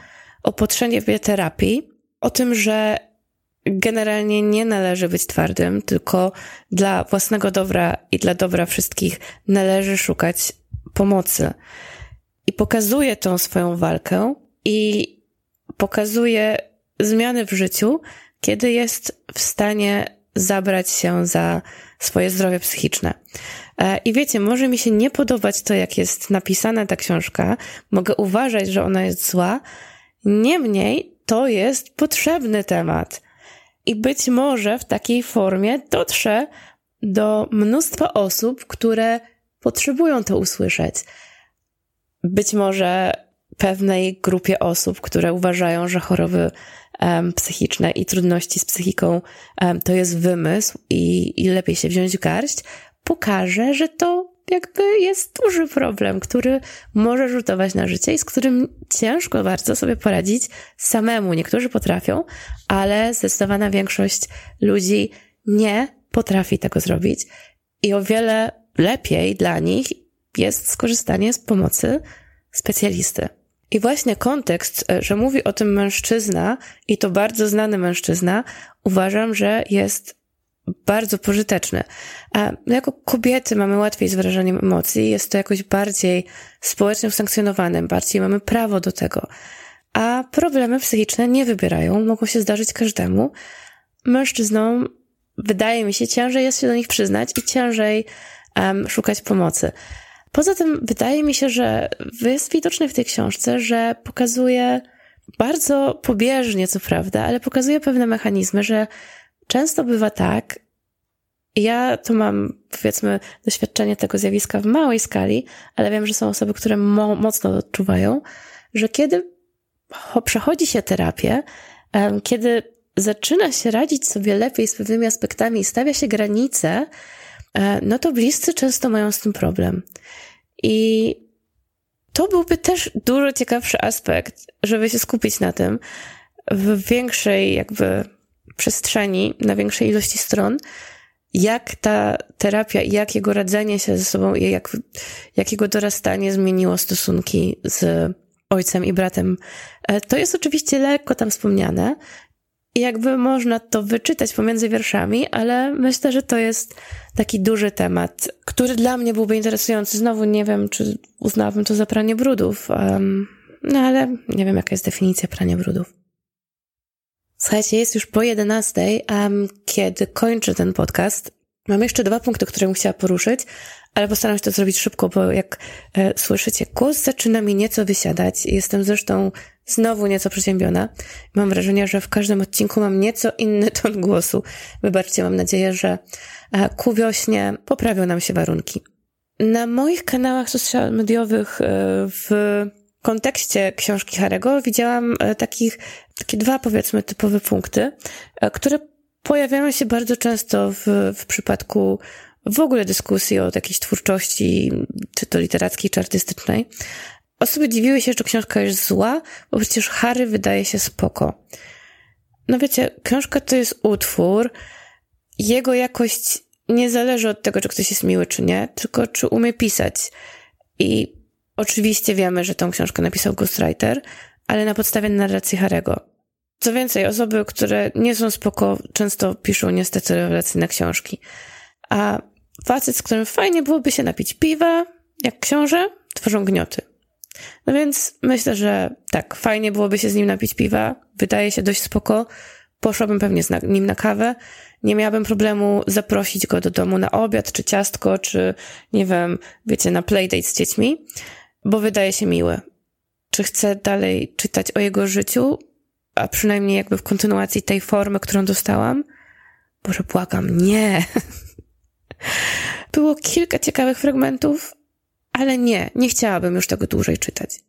o 0.43 0.53
potrzebie 0.53 1.19
terapii, 1.19 1.89
o 2.21 2.31
tym, 2.31 2.55
że 2.55 2.97
generalnie 3.67 4.43
nie 4.43 4.65
należy 4.65 5.09
być 5.09 5.27
twardym, 5.27 5.83
tylko 5.83 6.33
dla 6.73 7.05
własnego 7.05 7.51
dobra 7.51 7.97
i 8.13 8.19
dla 8.19 8.35
dobra 8.35 8.67
wszystkich 8.67 9.21
należy 9.49 9.99
szukać 9.99 10.53
pomocy. 10.95 11.55
I 12.47 12.53
pokazuje 12.53 13.17
tą 13.17 13.39
swoją 13.39 13.77
walkę 13.77 14.35
i 14.65 15.07
pokazuje 15.77 16.69
zmiany 17.01 17.47
w 17.47 17.51
życiu, 17.51 18.01
kiedy 18.41 18.73
jest 18.73 19.25
w 19.35 19.39
stanie 19.39 20.19
zabrać 20.35 20.91
się 20.91 21.27
za 21.27 21.63
swoje 21.99 22.31
zdrowie 22.31 22.61
psychiczne. 22.61 23.15
E, 23.79 23.99
I 24.05 24.13
wiecie, 24.13 24.41
może 24.41 24.69
mi 24.69 24.79
się 24.79 24.91
nie 24.91 25.11
podobać 25.11 25.63
to, 25.63 25.75
jak 25.75 25.99
jest 25.99 26.31
napisana 26.31 26.87
ta 26.87 26.97
książka, 26.97 27.57
mogę 27.91 28.15
uważać, 28.15 28.69
że 28.69 28.85
ona 28.85 29.03
jest 29.03 29.31
zła, 29.31 29.61
niemniej 30.25 31.19
to 31.27 31.49
jest 31.49 31.97
potrzebny 31.97 32.65
temat. 32.65 33.23
I 33.87 33.97
być 33.97 34.29
może 34.29 34.79
w 34.79 34.85
takiej 34.85 35.23
formie 35.23 35.79
dotrze 35.91 36.47
do 37.03 37.49
mnóstwa 37.51 38.13
osób, 38.13 38.67
które 38.67 39.21
potrzebują 39.61 40.25
to 40.25 40.39
usłyszeć. 40.39 40.95
Być 42.25 42.53
może 42.53 43.13
pewnej 43.59 44.21
grupie 44.23 44.59
osób, 44.59 45.01
które 45.01 45.33
uważają, 45.33 45.89
że 45.89 46.01
choroby 46.01 46.51
psychiczne 47.37 47.91
i 47.91 48.07
trudności 48.07 48.59
z 48.59 48.65
psychiką 48.65 49.23
to 49.85 49.93
jest 49.93 50.19
wymysł 50.19 50.79
i, 50.91 51.33
i 51.45 51.49
lepiej 51.49 51.77
się 51.77 51.89
wziąć 51.89 52.17
w 52.17 52.21
garść, 52.21 52.59
pokaże, 53.05 53.75
że 53.75 53.89
to 53.89 54.33
jakby 54.51 54.83
jest 55.01 55.39
duży 55.45 55.69
problem, 55.69 56.21
który 56.21 56.61
może 56.95 57.29
rzutować 57.29 57.75
na 57.75 57.87
życie 57.87 58.13
i 58.13 58.19
z 58.19 58.25
którym 58.25 58.69
ciężko 58.99 59.45
bardzo 59.45 59.77
sobie 59.77 59.97
poradzić 59.97 60.49
samemu. 60.77 61.35
Niektórzy 61.35 61.69
potrafią, 61.69 62.25
ale 62.69 63.15
zdecydowana 63.15 63.71
większość 63.71 64.23
ludzi 64.61 65.11
nie 65.47 65.89
potrafi 66.11 66.59
tego 66.59 66.81
zrobić 66.81 67.27
i 67.83 67.93
o 67.95 68.03
wiele 68.03 68.51
lepiej 68.79 69.37
dla 69.37 69.59
nich 69.59 69.87
jest 70.37 70.69
skorzystanie 70.69 71.33
z 71.33 71.39
pomocy 71.39 72.01
specjalisty. 72.53 73.29
I 73.71 73.81
właśnie 73.81 74.17
kontekst, 74.17 74.85
e, 74.91 75.03
że 75.03 75.17
mówi 75.17 75.45
o 75.45 75.53
tym 75.53 75.73
mężczyzna 75.73 76.57
i 76.89 76.99
to 76.99 77.11
bardzo 77.11 77.49
znany 77.49 77.79
mężczyzna, 77.79 78.45
uważam, 78.85 79.35
że 79.35 79.65
jest 79.71 80.19
bardzo 80.87 81.19
pożyteczny. 81.19 81.85
A 82.35 82.53
jako 82.67 82.93
kobiety 82.93 83.57
mamy 83.57 83.77
łatwiej 83.77 84.09
z 84.09 84.15
wyrażaniem 84.15 84.59
emocji, 84.63 85.11
jest 85.11 85.33
to 85.33 85.39
jakoś 85.39 85.63
bardziej 85.63 86.25
społecznie 86.61 87.09
usankcjonowane, 87.09 87.83
bardziej 87.83 88.21
mamy 88.21 88.41
prawo 88.41 88.81
do 88.81 88.93
tego. 88.93 89.27
A 89.93 90.25
problemy 90.31 90.81
psychiczne 90.81 91.29
nie 91.29 91.45
wybierają, 91.45 92.05
mogą 92.05 92.27
się 92.27 92.41
zdarzyć 92.41 92.73
każdemu. 92.73 93.33
Mężczyznom, 94.05 94.89
wydaje 95.39 95.85
mi 95.85 95.95
się, 95.95 96.09
ciężej 96.09 96.45
jest 96.45 96.61
się 96.61 96.67
do 96.67 96.75
nich 96.75 96.89
przyznać 96.89 97.31
i 97.39 97.43
ciężej 97.43 98.05
um, 98.57 98.89
szukać 98.89 99.23
pomocy. 99.23 99.73
Poza 100.33 100.55
tym 100.55 100.81
wydaje 100.83 101.23
mi 101.23 101.35
się, 101.35 101.49
że 101.49 101.89
jest 102.23 102.53
widoczne 102.53 102.89
w 102.89 102.95
tej 102.95 103.05
książce, 103.05 103.61
że 103.61 103.95
pokazuje 104.05 104.81
bardzo 105.39 105.95
pobieżnie, 105.95 106.69
co 106.69 106.81
prawda, 106.81 107.25
ale 107.25 107.41
pokazuje 107.41 107.81
pewne 107.81 108.07
mechanizmy, 108.07 108.63
że 108.63 108.87
często 109.47 109.85
bywa 109.85 110.11
tak, 110.11 110.59
ja 111.57 111.97
tu 111.97 112.15
mam, 112.15 112.63
powiedzmy, 112.71 113.21
doświadczenie 113.45 113.97
tego 113.97 114.19
zjawiska 114.19 114.61
w 114.61 114.67
małej 114.67 114.99
skali, 114.99 115.47
ale 115.77 115.91
wiem, 115.91 116.07
że 116.07 116.15
są 116.15 116.29
osoby, 116.29 116.55
które 116.55 116.77
mo 116.77 117.15
mocno 117.15 117.51
odczuwają, 117.51 118.21
że 118.75 118.89
kiedy 118.89 119.31
przechodzi 120.25 120.67
się 120.67 120.83
terapię, 120.83 121.43
kiedy 122.23 122.63
zaczyna 122.97 123.53
się 123.53 123.71
radzić 123.71 124.09
sobie 124.09 124.35
lepiej 124.35 124.69
z 124.69 124.75
pewnymi 124.75 125.07
aspektami 125.07 125.61
i 125.61 125.65
stawia 125.65 125.95
się 125.95 126.09
granice, 126.09 126.87
no 127.83 127.99
to 127.99 128.13
bliscy 128.13 128.55
często 128.55 128.89
mają 128.89 129.13
z 129.13 129.21
tym 129.21 129.33
problem. 129.33 129.83
I 130.63 131.15
to 132.13 132.29
byłby 132.29 132.57
też 132.57 132.91
dużo 133.05 133.33
ciekawszy 133.33 133.81
aspekt, 133.81 134.47
żeby 134.63 134.91
się 134.91 134.99
skupić 134.99 135.41
na 135.41 135.53
tym 135.53 135.79
w 136.51 136.89
większej 136.89 137.55
jakby 137.55 138.05
przestrzeni, 138.57 139.35
na 139.41 139.57
większej 139.57 139.89
ilości 139.89 140.19
stron, 140.19 140.57
jak 141.35 141.75
ta 141.75 142.17
terapia 142.39 142.83
i 142.83 142.91
jak 142.91 143.15
jego 143.15 143.33
radzenie 143.33 143.79
się 143.79 143.99
ze 143.99 144.05
sobą 144.05 144.35
i 144.35 144.51
jak, 144.51 144.77
jak 145.37 145.53
jego 145.53 145.69
dorastanie 145.69 146.33
zmieniło 146.33 146.79
stosunki 146.79 147.61
z 147.65 148.13
ojcem 148.51 148.85
i 148.85 148.93
bratem. 148.93 149.37
E, 149.89 150.01
to 150.01 150.17
jest 150.17 150.35
oczywiście 150.35 150.79
lekko 150.79 151.15
tam 151.15 151.31
wspomniane 151.31 151.97
jakby 152.81 153.17
można 153.17 153.61
to 153.61 153.83
wyczytać 153.83 154.33
pomiędzy 154.33 154.69
wierszami, 154.69 155.29
ale 155.29 155.75
myślę, 155.75 156.13
że 156.13 156.23
to 156.23 156.37
jest 156.37 156.75
taki 157.17 157.41
duży 157.41 157.71
temat, 157.71 158.29
który 158.45 158.75
dla 158.75 158.97
mnie 158.97 159.15
byłby 159.15 159.37
interesujący. 159.37 159.99
Znowu 159.99 160.25
nie 160.25 160.45
wiem, 160.45 160.69
czy 160.69 160.99
uznałabym 161.21 161.65
to 161.65 161.75
za 161.75 161.87
pranie 161.87 162.17
brudów, 162.17 162.71
um, 162.71 163.29
no 163.63 163.79
ale 163.79 164.17
nie 164.29 164.45
wiem, 164.45 164.57
jaka 164.57 164.71
jest 164.71 164.85
definicja 164.85 165.29
prania 165.29 165.57
brudów. 165.57 165.95
Słuchajcie, 167.37 167.77
jest 167.77 167.95
już 167.95 168.07
po 168.07 168.23
11, 168.23 169.01
um, 169.11 169.49
kiedy 169.65 170.07
kończę 170.07 170.55
ten 170.55 170.73
podcast. 170.73 171.38
Mam 171.69 171.83
jeszcze 171.83 172.05
dwa 172.05 172.21
punkty, 172.21 172.47
które 172.47 172.67
bym 172.67 172.75
chciała 172.75 172.93
poruszyć, 172.93 173.41
ale 173.95 174.09
postaram 174.09 174.37
się 174.37 174.45
to 174.45 174.51
zrobić 174.51 174.79
szybko, 174.79 175.09
bo 175.09 175.33
jak 175.33 175.59
e, 175.95 176.19
słyszycie, 176.19 176.67
głos 176.75 177.03
zaczyna 177.03 177.41
mi 177.41 177.55
nieco 177.55 177.85
wysiadać. 177.85 178.47
Jestem 178.47 178.85
zresztą 178.85 179.33
znowu 179.67 180.07
nieco 180.07 180.31
przeziębiona. 180.31 180.89
Mam 181.35 181.51
wrażenie, 181.51 181.87
że 181.87 182.01
w 182.01 182.09
każdym 182.09 182.41
odcinku 182.41 182.81
mam 182.81 183.01
nieco 183.01 183.33
inny 183.39 183.71
ton 183.71 184.01
głosu. 184.01 184.43
Wybaczcie, 184.83 185.23
mam 185.23 185.37
nadzieję, 185.37 185.73
że 185.73 185.99
e, 186.53 186.69
ku 186.69 186.95
wiośnie 186.95 187.55
poprawią 187.65 188.07
nam 188.07 188.21
się 188.21 188.35
warunki. 188.35 188.81
Na 189.41 189.67
moich 189.67 190.05
kanałach 190.05 190.51
social 190.51 190.93
mediowych 190.93 191.61
e, 191.61 191.65
w 192.09 192.31
kontekście 193.03 193.73
książki 193.73 194.17
Harego 194.17 194.63
widziałam 194.63 195.15
e, 195.21 195.35
takich, 195.35 195.79
takie 196.19 196.37
dwa 196.37 196.59
powiedzmy 196.59 197.03
typowe 197.03 197.41
punkty, 197.41 197.93
e, 198.41 198.51
które 198.51 198.79
pojawiają 199.29 199.71
się 199.71 199.87
bardzo 199.87 200.17
często 200.17 200.73
w, 200.73 200.87
w 201.17 201.27
przypadku 201.27 201.99
w 202.47 202.61
ogóle 202.61 202.85
dyskusji 202.85 203.39
o 203.39 203.51
jakiejś 203.55 203.79
twórczości, 203.79 204.73
czy 205.15 205.27
to 205.27 205.39
literackiej, 205.39 205.91
czy 205.91 206.01
artystycznej. 206.01 206.69
Osoby 207.41 207.69
dziwiły 207.69 208.01
się, 208.01 208.13
że 208.19 208.25
książka 208.25 208.61
jest 208.61 208.87
zła, 208.87 209.23
bo 209.51 209.59
przecież 209.59 209.89
Harry 209.89 210.27
wydaje 210.27 210.65
się 210.65 210.79
spoko. 210.79 211.45
No 212.49 212.59
wiecie, 212.59 212.91
książka 213.03 213.41
to 213.41 213.57
jest 213.57 213.81
utwór, 213.83 214.51
jego 215.39 215.75
jakość 215.75 216.39
nie 216.69 216.91
zależy 216.91 217.29
od 217.29 217.43
tego, 217.43 217.61
czy 217.61 217.69
ktoś 217.69 217.91
jest 217.91 218.03
miły, 218.03 218.27
czy 218.27 218.43
nie, 218.43 218.69
tylko 218.75 219.07
czy 219.07 219.29
umie 219.29 219.53
pisać. 219.53 219.95
I 220.79 221.13
oczywiście 221.57 222.15
wiemy, 222.15 222.45
że 222.45 222.55
tą 222.55 222.71
książkę 222.71 223.03
napisał 223.03 223.35
ghostwriter, 223.35 224.03
ale 224.47 224.65
na 224.65 224.75
podstawie 224.75 225.09
narracji 225.09 225.59
Harego. 225.59 226.08
Co 226.59 226.73
więcej, 226.73 227.07
osoby, 227.07 227.45
które 227.45 227.91
nie 227.95 228.15
są 228.15 228.31
spoko, 228.31 228.79
często 228.93 229.35
piszą 229.35 229.71
niestety 229.71 230.15
rewelacyjne 230.15 230.69
książki. 230.69 231.21
A 231.91 232.23
facet, 232.67 232.97
z 232.97 233.03
którym 233.03 233.27
fajnie 233.27 233.63
byłoby 233.63 233.93
się 233.93 234.03
napić 234.03 234.35
piwa, 234.35 234.87
jak 235.25 235.41
książę, 235.41 235.91
tworzą 236.15 236.45
gnioty. 236.45 236.83
No 237.67 237.73
więc 237.73 238.19
myślę, 238.23 238.57
że 238.57 238.95
tak, 239.11 239.35
fajnie 239.35 239.73
byłoby 239.73 239.99
się 239.99 240.11
z 240.11 240.15
nim 240.15 240.27
napić 240.27 240.55
piwa. 240.55 240.95
Wydaje 241.17 241.51
się 241.51 241.63
dość 241.63 241.83
spoko. 241.83 242.27
Poszłabym 242.81 243.19
pewnie 243.19 243.43
z 243.43 243.51
nim 243.63 243.87
na 243.87 243.95
kawę. 243.95 244.35
Nie 244.83 244.95
miałabym 244.95 245.25
problemu 245.25 245.83
zaprosić 245.87 246.47
go 246.47 246.61
do 246.61 246.71
domu 246.71 246.99
na 246.99 247.11
obiad, 247.11 247.53
czy 247.53 247.65
ciastko, 247.65 248.19
czy 248.19 248.55
nie 248.93 249.07
wiem, 249.07 249.39
wiecie, 249.67 249.91
na 249.91 250.03
playdate 250.03 250.43
z 250.43 250.55
dziećmi, 250.55 251.07
bo 251.65 251.81
wydaje 251.81 252.13
się 252.13 252.27
miły. 252.27 252.61
Czy 253.31 253.43
chcę 253.43 253.77
dalej 253.77 254.35
czytać 254.37 254.73
o 254.73 254.81
jego 254.81 255.07
życiu, 255.07 255.59
a 256.19 256.29
przynajmniej 256.29 256.77
jakby 256.77 256.97
w 256.97 257.03
kontynuacji 257.03 257.63
tej 257.63 257.81
formy, 257.81 258.21
którą 258.21 258.45
dostałam? 258.45 259.05
Boże, 259.83 260.05
błagam, 260.13 260.59
nie. 260.59 261.05
Było 262.93 263.15
kilka 263.15 263.59
ciekawych 263.59 263.99
fragmentów, 263.99 264.75
ale 265.33 265.59
nie, 265.59 265.91
nie 265.95 266.09
chciałabym 266.09 266.55
już 266.55 266.67
tego 266.67 266.87
dłużej 266.87 267.19
czytać. 267.19 267.61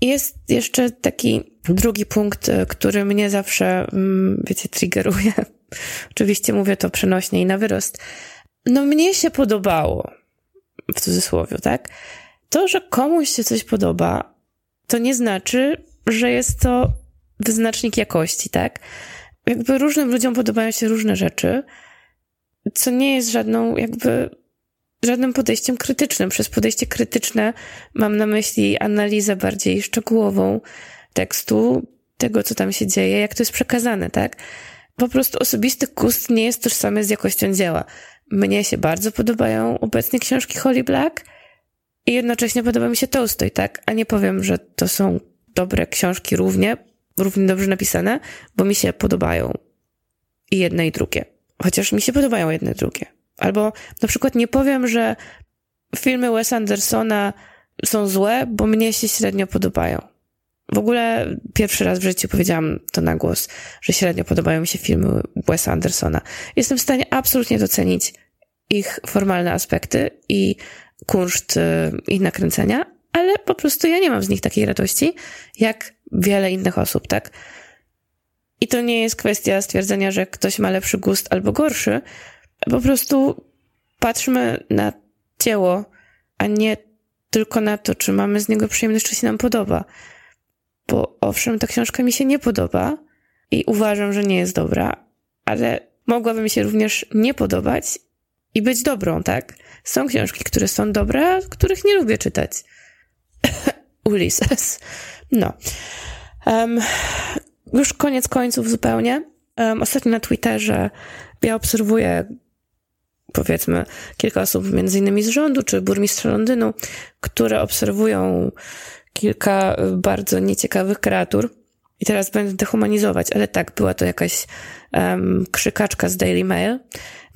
Jest 0.00 0.36
jeszcze 0.48 0.90
taki 0.90 1.58
drugi 1.64 2.06
punkt, 2.06 2.48
e, 2.48 2.66
który 2.66 3.04
mnie 3.04 3.30
zawsze, 3.30 3.86
mm, 3.92 4.42
wiecie, 4.46 4.68
triggeruje. 4.68 5.32
Oczywiście 6.10 6.52
mówię 6.52 6.76
to 6.76 6.90
przenośnie 6.90 7.40
i 7.40 7.46
na 7.46 7.58
wyrost. 7.58 7.98
No 8.66 8.84
mnie 8.84 9.14
się 9.14 9.30
podobało, 9.30 10.10
w 10.94 11.00
cudzysłowie, 11.00 11.58
tak? 11.58 11.88
To, 12.48 12.68
że 12.68 12.80
komuś 12.80 13.28
się 13.28 13.44
coś 13.44 13.64
podoba, 13.64 14.34
to 14.86 14.98
nie 14.98 15.14
znaczy, 15.14 15.84
że 16.06 16.30
jest 16.30 16.60
to 16.60 16.92
wyznacznik 17.40 17.96
jakości, 17.96 18.50
tak? 18.50 18.78
Jakby 19.46 19.78
różnym 19.78 20.10
ludziom 20.10 20.34
podobają 20.34 20.70
się 20.70 20.88
różne 20.88 21.16
rzeczy, 21.16 21.62
co 22.74 22.90
nie 22.90 23.16
jest 23.16 23.30
żadną 23.30 23.76
jakby 23.76 24.30
żadnym 25.04 25.32
podejściem 25.32 25.76
krytycznym. 25.76 26.28
Przez 26.28 26.48
podejście 26.48 26.86
krytyczne 26.86 27.52
mam 27.94 28.16
na 28.16 28.26
myśli 28.26 28.78
analizę 28.78 29.36
bardziej 29.36 29.82
szczegółową 29.82 30.60
tekstu, 31.12 31.86
tego, 32.16 32.42
co 32.42 32.54
tam 32.54 32.72
się 32.72 32.86
dzieje, 32.86 33.18
jak 33.18 33.34
to 33.34 33.42
jest 33.42 33.52
przekazane, 33.52 34.10
tak? 34.10 34.36
Po 34.96 35.08
prostu 35.08 35.38
osobisty 35.38 35.86
gust 35.96 36.30
nie 36.30 36.44
jest 36.44 36.62
tożsamy 36.62 37.04
z 37.04 37.10
jakością 37.10 37.54
dzieła. 37.54 37.84
Mnie 38.30 38.64
się 38.64 38.78
bardzo 38.78 39.12
podobają 39.12 39.80
obecnie 39.80 40.18
książki 40.18 40.58
Holly 40.58 40.84
Black 40.84 41.24
i 42.06 42.12
jednocześnie 42.12 42.62
podoba 42.62 42.88
mi 42.88 42.96
się 42.96 43.06
Tolstoj, 43.08 43.50
tak? 43.50 43.82
A 43.86 43.92
nie 43.92 44.06
powiem, 44.06 44.44
że 44.44 44.58
to 44.58 44.88
są 44.88 45.20
dobre 45.54 45.86
książki 45.86 46.36
równie, 46.36 46.76
równie 47.18 47.46
dobrze 47.46 47.66
napisane, 47.66 48.20
bo 48.56 48.64
mi 48.64 48.74
się 48.74 48.92
podobają 48.92 49.52
i 50.50 50.58
jedne 50.58 50.86
i 50.86 50.92
drugie. 50.92 51.24
Chociaż 51.62 51.92
mi 51.92 52.02
się 52.02 52.12
podobają 52.12 52.50
jedne 52.50 52.72
i 52.72 52.74
drugie. 52.74 53.06
Albo 53.36 53.72
na 54.02 54.08
przykład 54.08 54.34
nie 54.34 54.48
powiem, 54.48 54.88
że 54.88 55.16
filmy 55.96 56.32
Wes 56.32 56.52
Andersona 56.52 57.32
są 57.84 58.08
złe, 58.08 58.46
bo 58.48 58.66
mnie 58.66 58.92
się 58.92 59.08
średnio 59.08 59.46
podobają. 59.46 60.18
W 60.72 60.78
ogóle 60.78 61.36
pierwszy 61.54 61.84
raz 61.84 61.98
w 61.98 62.02
życiu 62.02 62.28
powiedziałam 62.28 62.80
to 62.92 63.00
na 63.00 63.16
głos, 63.16 63.48
że 63.82 63.92
średnio 63.92 64.24
podobają 64.24 64.60
mi 64.60 64.66
się 64.66 64.78
filmy 64.78 65.20
Wesa 65.36 65.72
Andersona. 65.72 66.20
Jestem 66.56 66.78
w 66.78 66.80
stanie 66.80 67.14
absolutnie 67.14 67.58
docenić 67.58 68.14
ich 68.70 69.00
formalne 69.06 69.52
aspekty 69.52 70.10
i 70.28 70.56
kunszt 71.06 71.56
y, 71.56 71.60
ich 72.08 72.20
nakręcenia, 72.20 72.86
ale 73.12 73.38
po 73.38 73.54
prostu 73.54 73.86
ja 73.86 73.98
nie 73.98 74.10
mam 74.10 74.22
z 74.22 74.28
nich 74.28 74.40
takiej 74.40 74.66
radości, 74.66 75.14
jak 75.58 75.94
wiele 76.12 76.52
innych 76.52 76.78
osób, 76.78 77.06
tak? 77.06 77.30
I 78.60 78.68
to 78.68 78.80
nie 78.80 79.02
jest 79.02 79.16
kwestia 79.16 79.62
stwierdzenia, 79.62 80.10
że 80.10 80.26
ktoś 80.26 80.58
ma 80.58 80.70
lepszy 80.70 80.98
gust 80.98 81.26
albo 81.30 81.52
gorszy, 81.52 82.00
po 82.70 82.80
prostu 82.80 83.44
patrzmy 83.98 84.64
na 84.70 84.92
dzieło, 85.40 85.84
a 86.38 86.46
nie 86.46 86.76
tylko 87.30 87.60
na 87.60 87.78
to, 87.78 87.94
czy 87.94 88.12
mamy 88.12 88.40
z 88.40 88.48
niego 88.48 88.68
przyjemność, 88.68 89.06
czy 89.06 89.14
się 89.14 89.26
nam 89.26 89.38
podoba. 89.38 89.84
Bo 90.88 91.18
owszem, 91.20 91.58
ta 91.58 91.66
książka 91.66 92.02
mi 92.02 92.12
się 92.12 92.24
nie 92.24 92.38
podoba 92.38 92.98
i 93.50 93.64
uważam, 93.66 94.12
że 94.12 94.24
nie 94.24 94.38
jest 94.38 94.54
dobra, 94.54 95.04
ale 95.44 95.80
mogłaby 96.06 96.42
mi 96.42 96.50
się 96.50 96.62
również 96.62 97.06
nie 97.14 97.34
podobać 97.34 97.98
i 98.54 98.62
być 98.62 98.82
dobrą, 98.82 99.22
tak? 99.22 99.54
Są 99.84 100.06
książki, 100.06 100.44
które 100.44 100.68
są 100.68 100.92
dobre, 100.92 101.40
których 101.50 101.84
nie 101.84 101.94
lubię 101.94 102.18
czytać. 102.18 102.52
Ulysses. 104.04 104.80
No. 105.32 105.52
Um, 106.46 106.80
już 107.72 107.92
koniec 107.92 108.28
końców 108.28 108.70
zupełnie. 108.70 109.24
Um, 109.56 109.82
ostatnio 109.82 110.10
na 110.10 110.20
Twitterze 110.20 110.90
ja 111.42 111.54
obserwuję 111.54 112.24
powiedzmy 113.32 113.84
kilka 114.16 114.40
osób, 114.40 114.72
między 114.72 114.98
innymi 114.98 115.22
z 115.22 115.28
rządu, 115.28 115.62
czy 115.62 115.80
burmistrza 115.80 116.28
Londynu, 116.28 116.74
które 117.20 117.60
obserwują 117.60 118.50
kilka 119.12 119.76
bardzo 119.92 120.38
nieciekawych 120.38 121.00
kreatur. 121.00 121.54
I 122.00 122.04
teraz 122.04 122.30
będę 122.30 122.52
dehumanizować, 122.52 123.32
ale 123.32 123.48
tak, 123.48 123.72
była 123.76 123.94
to 123.94 124.04
jakaś 124.04 124.46
um, 124.92 125.44
krzykaczka 125.50 126.08
z 126.08 126.16
Daily 126.16 126.44
Mail. 126.44 126.78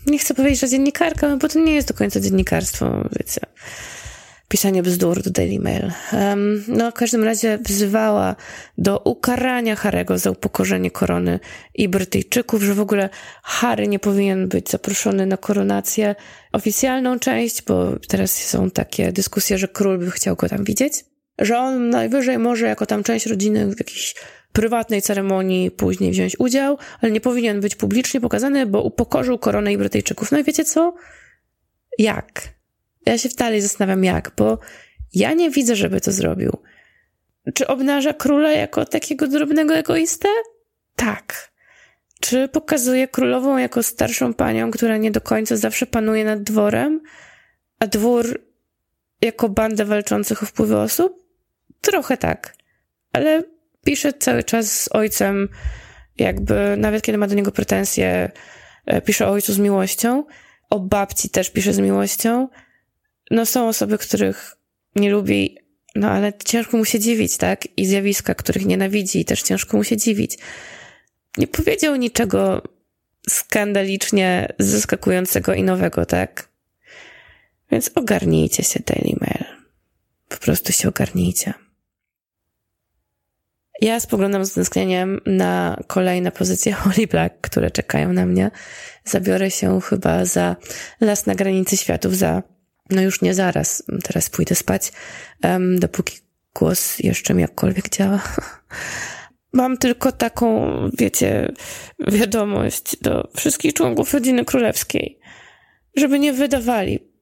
Nie 0.07 0.18
chcę 0.18 0.34
powiedzieć, 0.34 0.61
że 0.61 0.68
dziennikarka, 0.68 1.36
bo 1.36 1.49
to 1.49 1.59
nie 1.59 1.74
jest 1.74 1.88
do 1.88 1.95
końca 1.95 2.20
dziennikarstwo, 2.20 3.09
wiecie 3.18 3.40
pisanie 4.53 4.82
bzdur 4.82 5.22
do 5.22 5.30
Daily 5.30 5.59
Mail. 5.59 5.92
Um, 6.12 6.64
no, 6.68 6.90
w 6.90 6.94
każdym 6.94 7.24
razie 7.24 7.59
wzywała 7.59 8.36
do 8.78 8.98
ukarania 8.98 9.76
Harego 9.76 10.18
za 10.18 10.30
upokorzenie 10.30 10.90
korony 10.90 11.40
i 11.74 11.88
Brytyjczyków, 11.88 12.62
że 12.62 12.74
w 12.74 12.80
ogóle 12.80 13.09
Harry 13.42 13.88
nie 13.88 13.98
powinien 13.98 14.48
być 14.48 14.70
zaproszony 14.70 15.26
na 15.26 15.36
koronację 15.36 16.14
oficjalną 16.53 17.18
część, 17.18 17.62
bo 17.62 17.98
teraz 18.09 18.36
są 18.36 18.70
takie 18.70 19.12
dyskusje, 19.12 19.59
że 19.59 19.68
król 19.68 19.98
by 19.98 20.11
chciał 20.11 20.36
go 20.36 20.48
tam 20.48 20.64
widzieć, 20.64 21.05
że 21.38 21.59
on 21.59 21.90
najwyżej 21.90 22.38
może 22.38 22.66
jako 22.66 22.86
tam 22.86 23.03
część 23.03 23.26
rodziny 23.26 23.66
w 23.66 23.78
jakiejś 23.78 24.14
prywatnej 24.53 25.03
ceremonii 25.03 25.70
później 25.70 26.11
wziąć 26.11 26.36
udział, 26.38 26.78
ale 27.00 27.12
nie 27.12 27.20
powinien 27.20 27.61
być 27.61 27.76
publicznie 27.76 28.20
pokazany, 28.20 28.66
bo 28.66 28.82
upokorzył 28.82 29.38
koronę 29.38 29.72
i 29.72 29.78
Brytyjczyków. 29.78 30.32
No 30.32 30.38
i 30.38 30.44
wiecie 30.44 30.64
co? 30.64 30.94
Jak? 31.98 32.61
Ja 33.07 33.18
się 33.18 33.28
dalej 33.28 33.61
zastanawiam 33.61 34.05
jak, 34.05 34.32
bo 34.36 34.59
ja 35.14 35.32
nie 35.32 35.50
widzę, 35.50 35.76
żeby 35.76 36.00
to 36.00 36.12
zrobił. 36.12 36.59
Czy 37.55 37.66
obnaża 37.66 38.12
króla 38.12 38.53
jako 38.53 38.84
takiego 38.84 39.28
drobnego 39.28 39.74
egoistę? 39.74 40.28
Tak. 40.96 41.53
Czy 42.20 42.48
pokazuje 42.48 43.09
królową 43.09 43.57
jako 43.57 43.82
starszą 43.82 44.34
panią, 44.34 44.70
która 44.70 44.96
nie 44.96 45.11
do 45.11 45.20
końca 45.20 45.57
zawsze 45.57 45.86
panuje 45.86 46.24
nad 46.24 46.42
dworem, 46.42 47.00
a 47.78 47.86
dwór 47.86 48.40
jako 49.20 49.48
bandę 49.48 49.84
walczących 49.84 50.42
o 50.42 50.46
wpływy 50.46 50.78
osób? 50.78 51.26
Trochę 51.80 52.16
tak. 52.16 52.55
Ale 53.12 53.42
pisze 53.84 54.12
cały 54.12 54.44
czas 54.44 54.80
z 54.80 54.88
ojcem, 54.92 55.48
jakby 56.18 56.76
nawet 56.76 57.03
kiedy 57.03 57.18
ma 57.18 57.26
do 57.26 57.34
niego 57.34 57.53
pretensje, 57.53 58.30
e, 58.86 59.00
pisze 59.00 59.26
o 59.26 59.30
ojcu 59.30 59.53
z 59.53 59.59
miłością. 59.59 60.24
O 60.70 60.80
babci 60.80 61.30
też 61.30 61.50
pisze 61.50 61.72
z 61.72 61.78
miłością 61.78 62.48
no 63.31 63.47
są 63.47 63.68
osoby, 63.68 63.99
których 63.99 64.57
nie 64.97 65.11
lubi, 65.11 65.59
no 65.95 66.11
ale 66.11 66.33
ciężko 66.45 66.77
mu 66.77 66.85
się 66.85 67.01
dziwić, 67.01 67.37
tak? 67.37 67.68
I 67.77 67.87
zjawiska, 67.87 68.35
których 68.35 68.66
nienawidzi, 68.66 69.25
też 69.25 69.43
ciężko 69.43 69.77
mu 69.77 69.85
się 69.85 69.97
dziwić. 69.97 70.39
Nie 71.39 71.47
powiedział 71.47 71.97
niczego 71.97 72.62
skandalicznie 73.29 74.53
zaskakującego 74.59 75.55
i 75.55 75.62
nowego, 75.62 76.07
tak? 76.07 76.49
Więc 77.70 77.91
ogarnijcie 77.95 78.62
się, 78.62 78.81
Daily 78.87 79.16
Mail. 79.20 79.45
Po 80.29 80.37
prostu 80.37 80.73
się 80.73 80.89
ogarnijcie. 80.89 81.55
Ja 83.81 84.01
spoglądam 84.01 84.47
z 84.47 84.53
tęsknieniem 84.53 85.20
na 85.27 85.83
kolejne 85.87 86.33
pozycje 86.33 86.73
Holly 86.81 87.07
Black, 87.07 87.35
które 87.41 87.70
czekają 87.70 88.12
na 88.12 88.27
mnie. 88.27 88.51
Zabiorę 89.05 89.51
się 89.51 89.81
chyba 89.81 90.25
za 90.25 90.57
Las 91.01 91.27
na 91.27 91.35
granicy 91.35 91.77
światów, 91.77 92.16
za 92.16 92.43
No 92.91 93.03
już 93.03 93.22
nie 93.22 93.35
zaraz, 93.35 93.83
teraz 94.05 94.30
pójdę 94.30 94.55
spać, 94.55 94.93
um, 95.45 95.78
dopóki 95.78 96.18
głos 96.55 96.99
jeszcze 96.99 97.35
mi 97.35 97.43
jakkolwiek 97.43 97.89
działa. 97.89 98.22
Mam 99.53 99.76
tylko 99.76 100.12
taką, 100.12 100.70
wiecie, 100.99 101.53
wiadomość 102.09 102.97
do 103.03 103.30
wszystkich 103.37 103.74
członków 103.74 104.14
rodziny 104.14 104.45
królewskiej, 104.45 105.18
żeby 105.97 106.18
nie 106.18 106.33
wydawali 106.33 107.12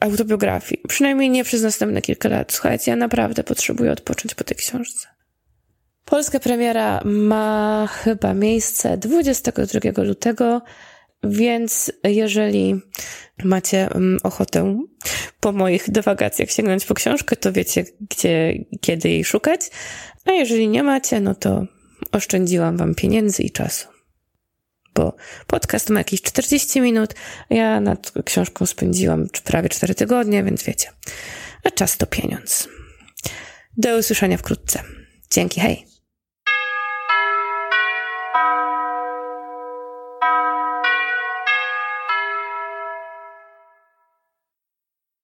autobiografii. 0.00 0.82
Przynajmniej 0.88 1.30
nie 1.30 1.44
przez 1.44 1.62
następne 1.62 2.02
kilka 2.02 2.28
lat. 2.28 2.52
Słuchajcie, 2.52 2.90
ja 2.90 2.96
naprawdę 2.96 3.44
potrzebuję 3.44 3.92
odpocząć 3.92 4.34
po 4.34 4.44
tej 4.44 4.56
książce. 4.56 5.08
Polska 6.04 6.40
premiera 6.40 7.00
ma 7.04 7.88
chyba 7.92 8.34
miejsce 8.34 8.96
22 8.96 10.02
lutego, 10.02 10.62
więc 11.30 11.92
jeżeli 12.04 12.80
macie 13.44 13.90
mm, 13.90 14.18
ochotę 14.22 14.84
po 15.40 15.52
moich 15.52 15.90
dywagacjach 15.90 16.50
sięgnąć 16.50 16.84
po 16.84 16.94
książkę, 16.94 17.36
to 17.36 17.52
wiecie, 17.52 17.84
gdzie, 18.10 18.64
kiedy 18.80 19.08
jej 19.08 19.24
szukać. 19.24 19.60
A 20.24 20.32
jeżeli 20.32 20.68
nie 20.68 20.82
macie, 20.82 21.20
no 21.20 21.34
to 21.34 21.66
oszczędziłam 22.12 22.76
wam 22.76 22.94
pieniędzy 22.94 23.42
i 23.42 23.50
czasu. 23.50 23.88
Bo 24.94 25.16
podcast 25.46 25.90
ma 25.90 26.00
jakieś 26.00 26.22
40 26.22 26.80
minut, 26.80 27.14
ja 27.50 27.80
nad 27.80 28.12
książką 28.24 28.66
spędziłam 28.66 29.26
prawie 29.44 29.68
4 29.68 29.94
tygodnie, 29.94 30.44
więc 30.44 30.62
wiecie. 30.62 30.88
A 31.64 31.70
czas 31.70 31.96
to 31.96 32.06
pieniądz. 32.06 32.68
Do 33.76 33.98
usłyszenia 33.98 34.36
wkrótce. 34.36 34.82
Dzięki, 35.30 35.60
hej! 35.60 35.95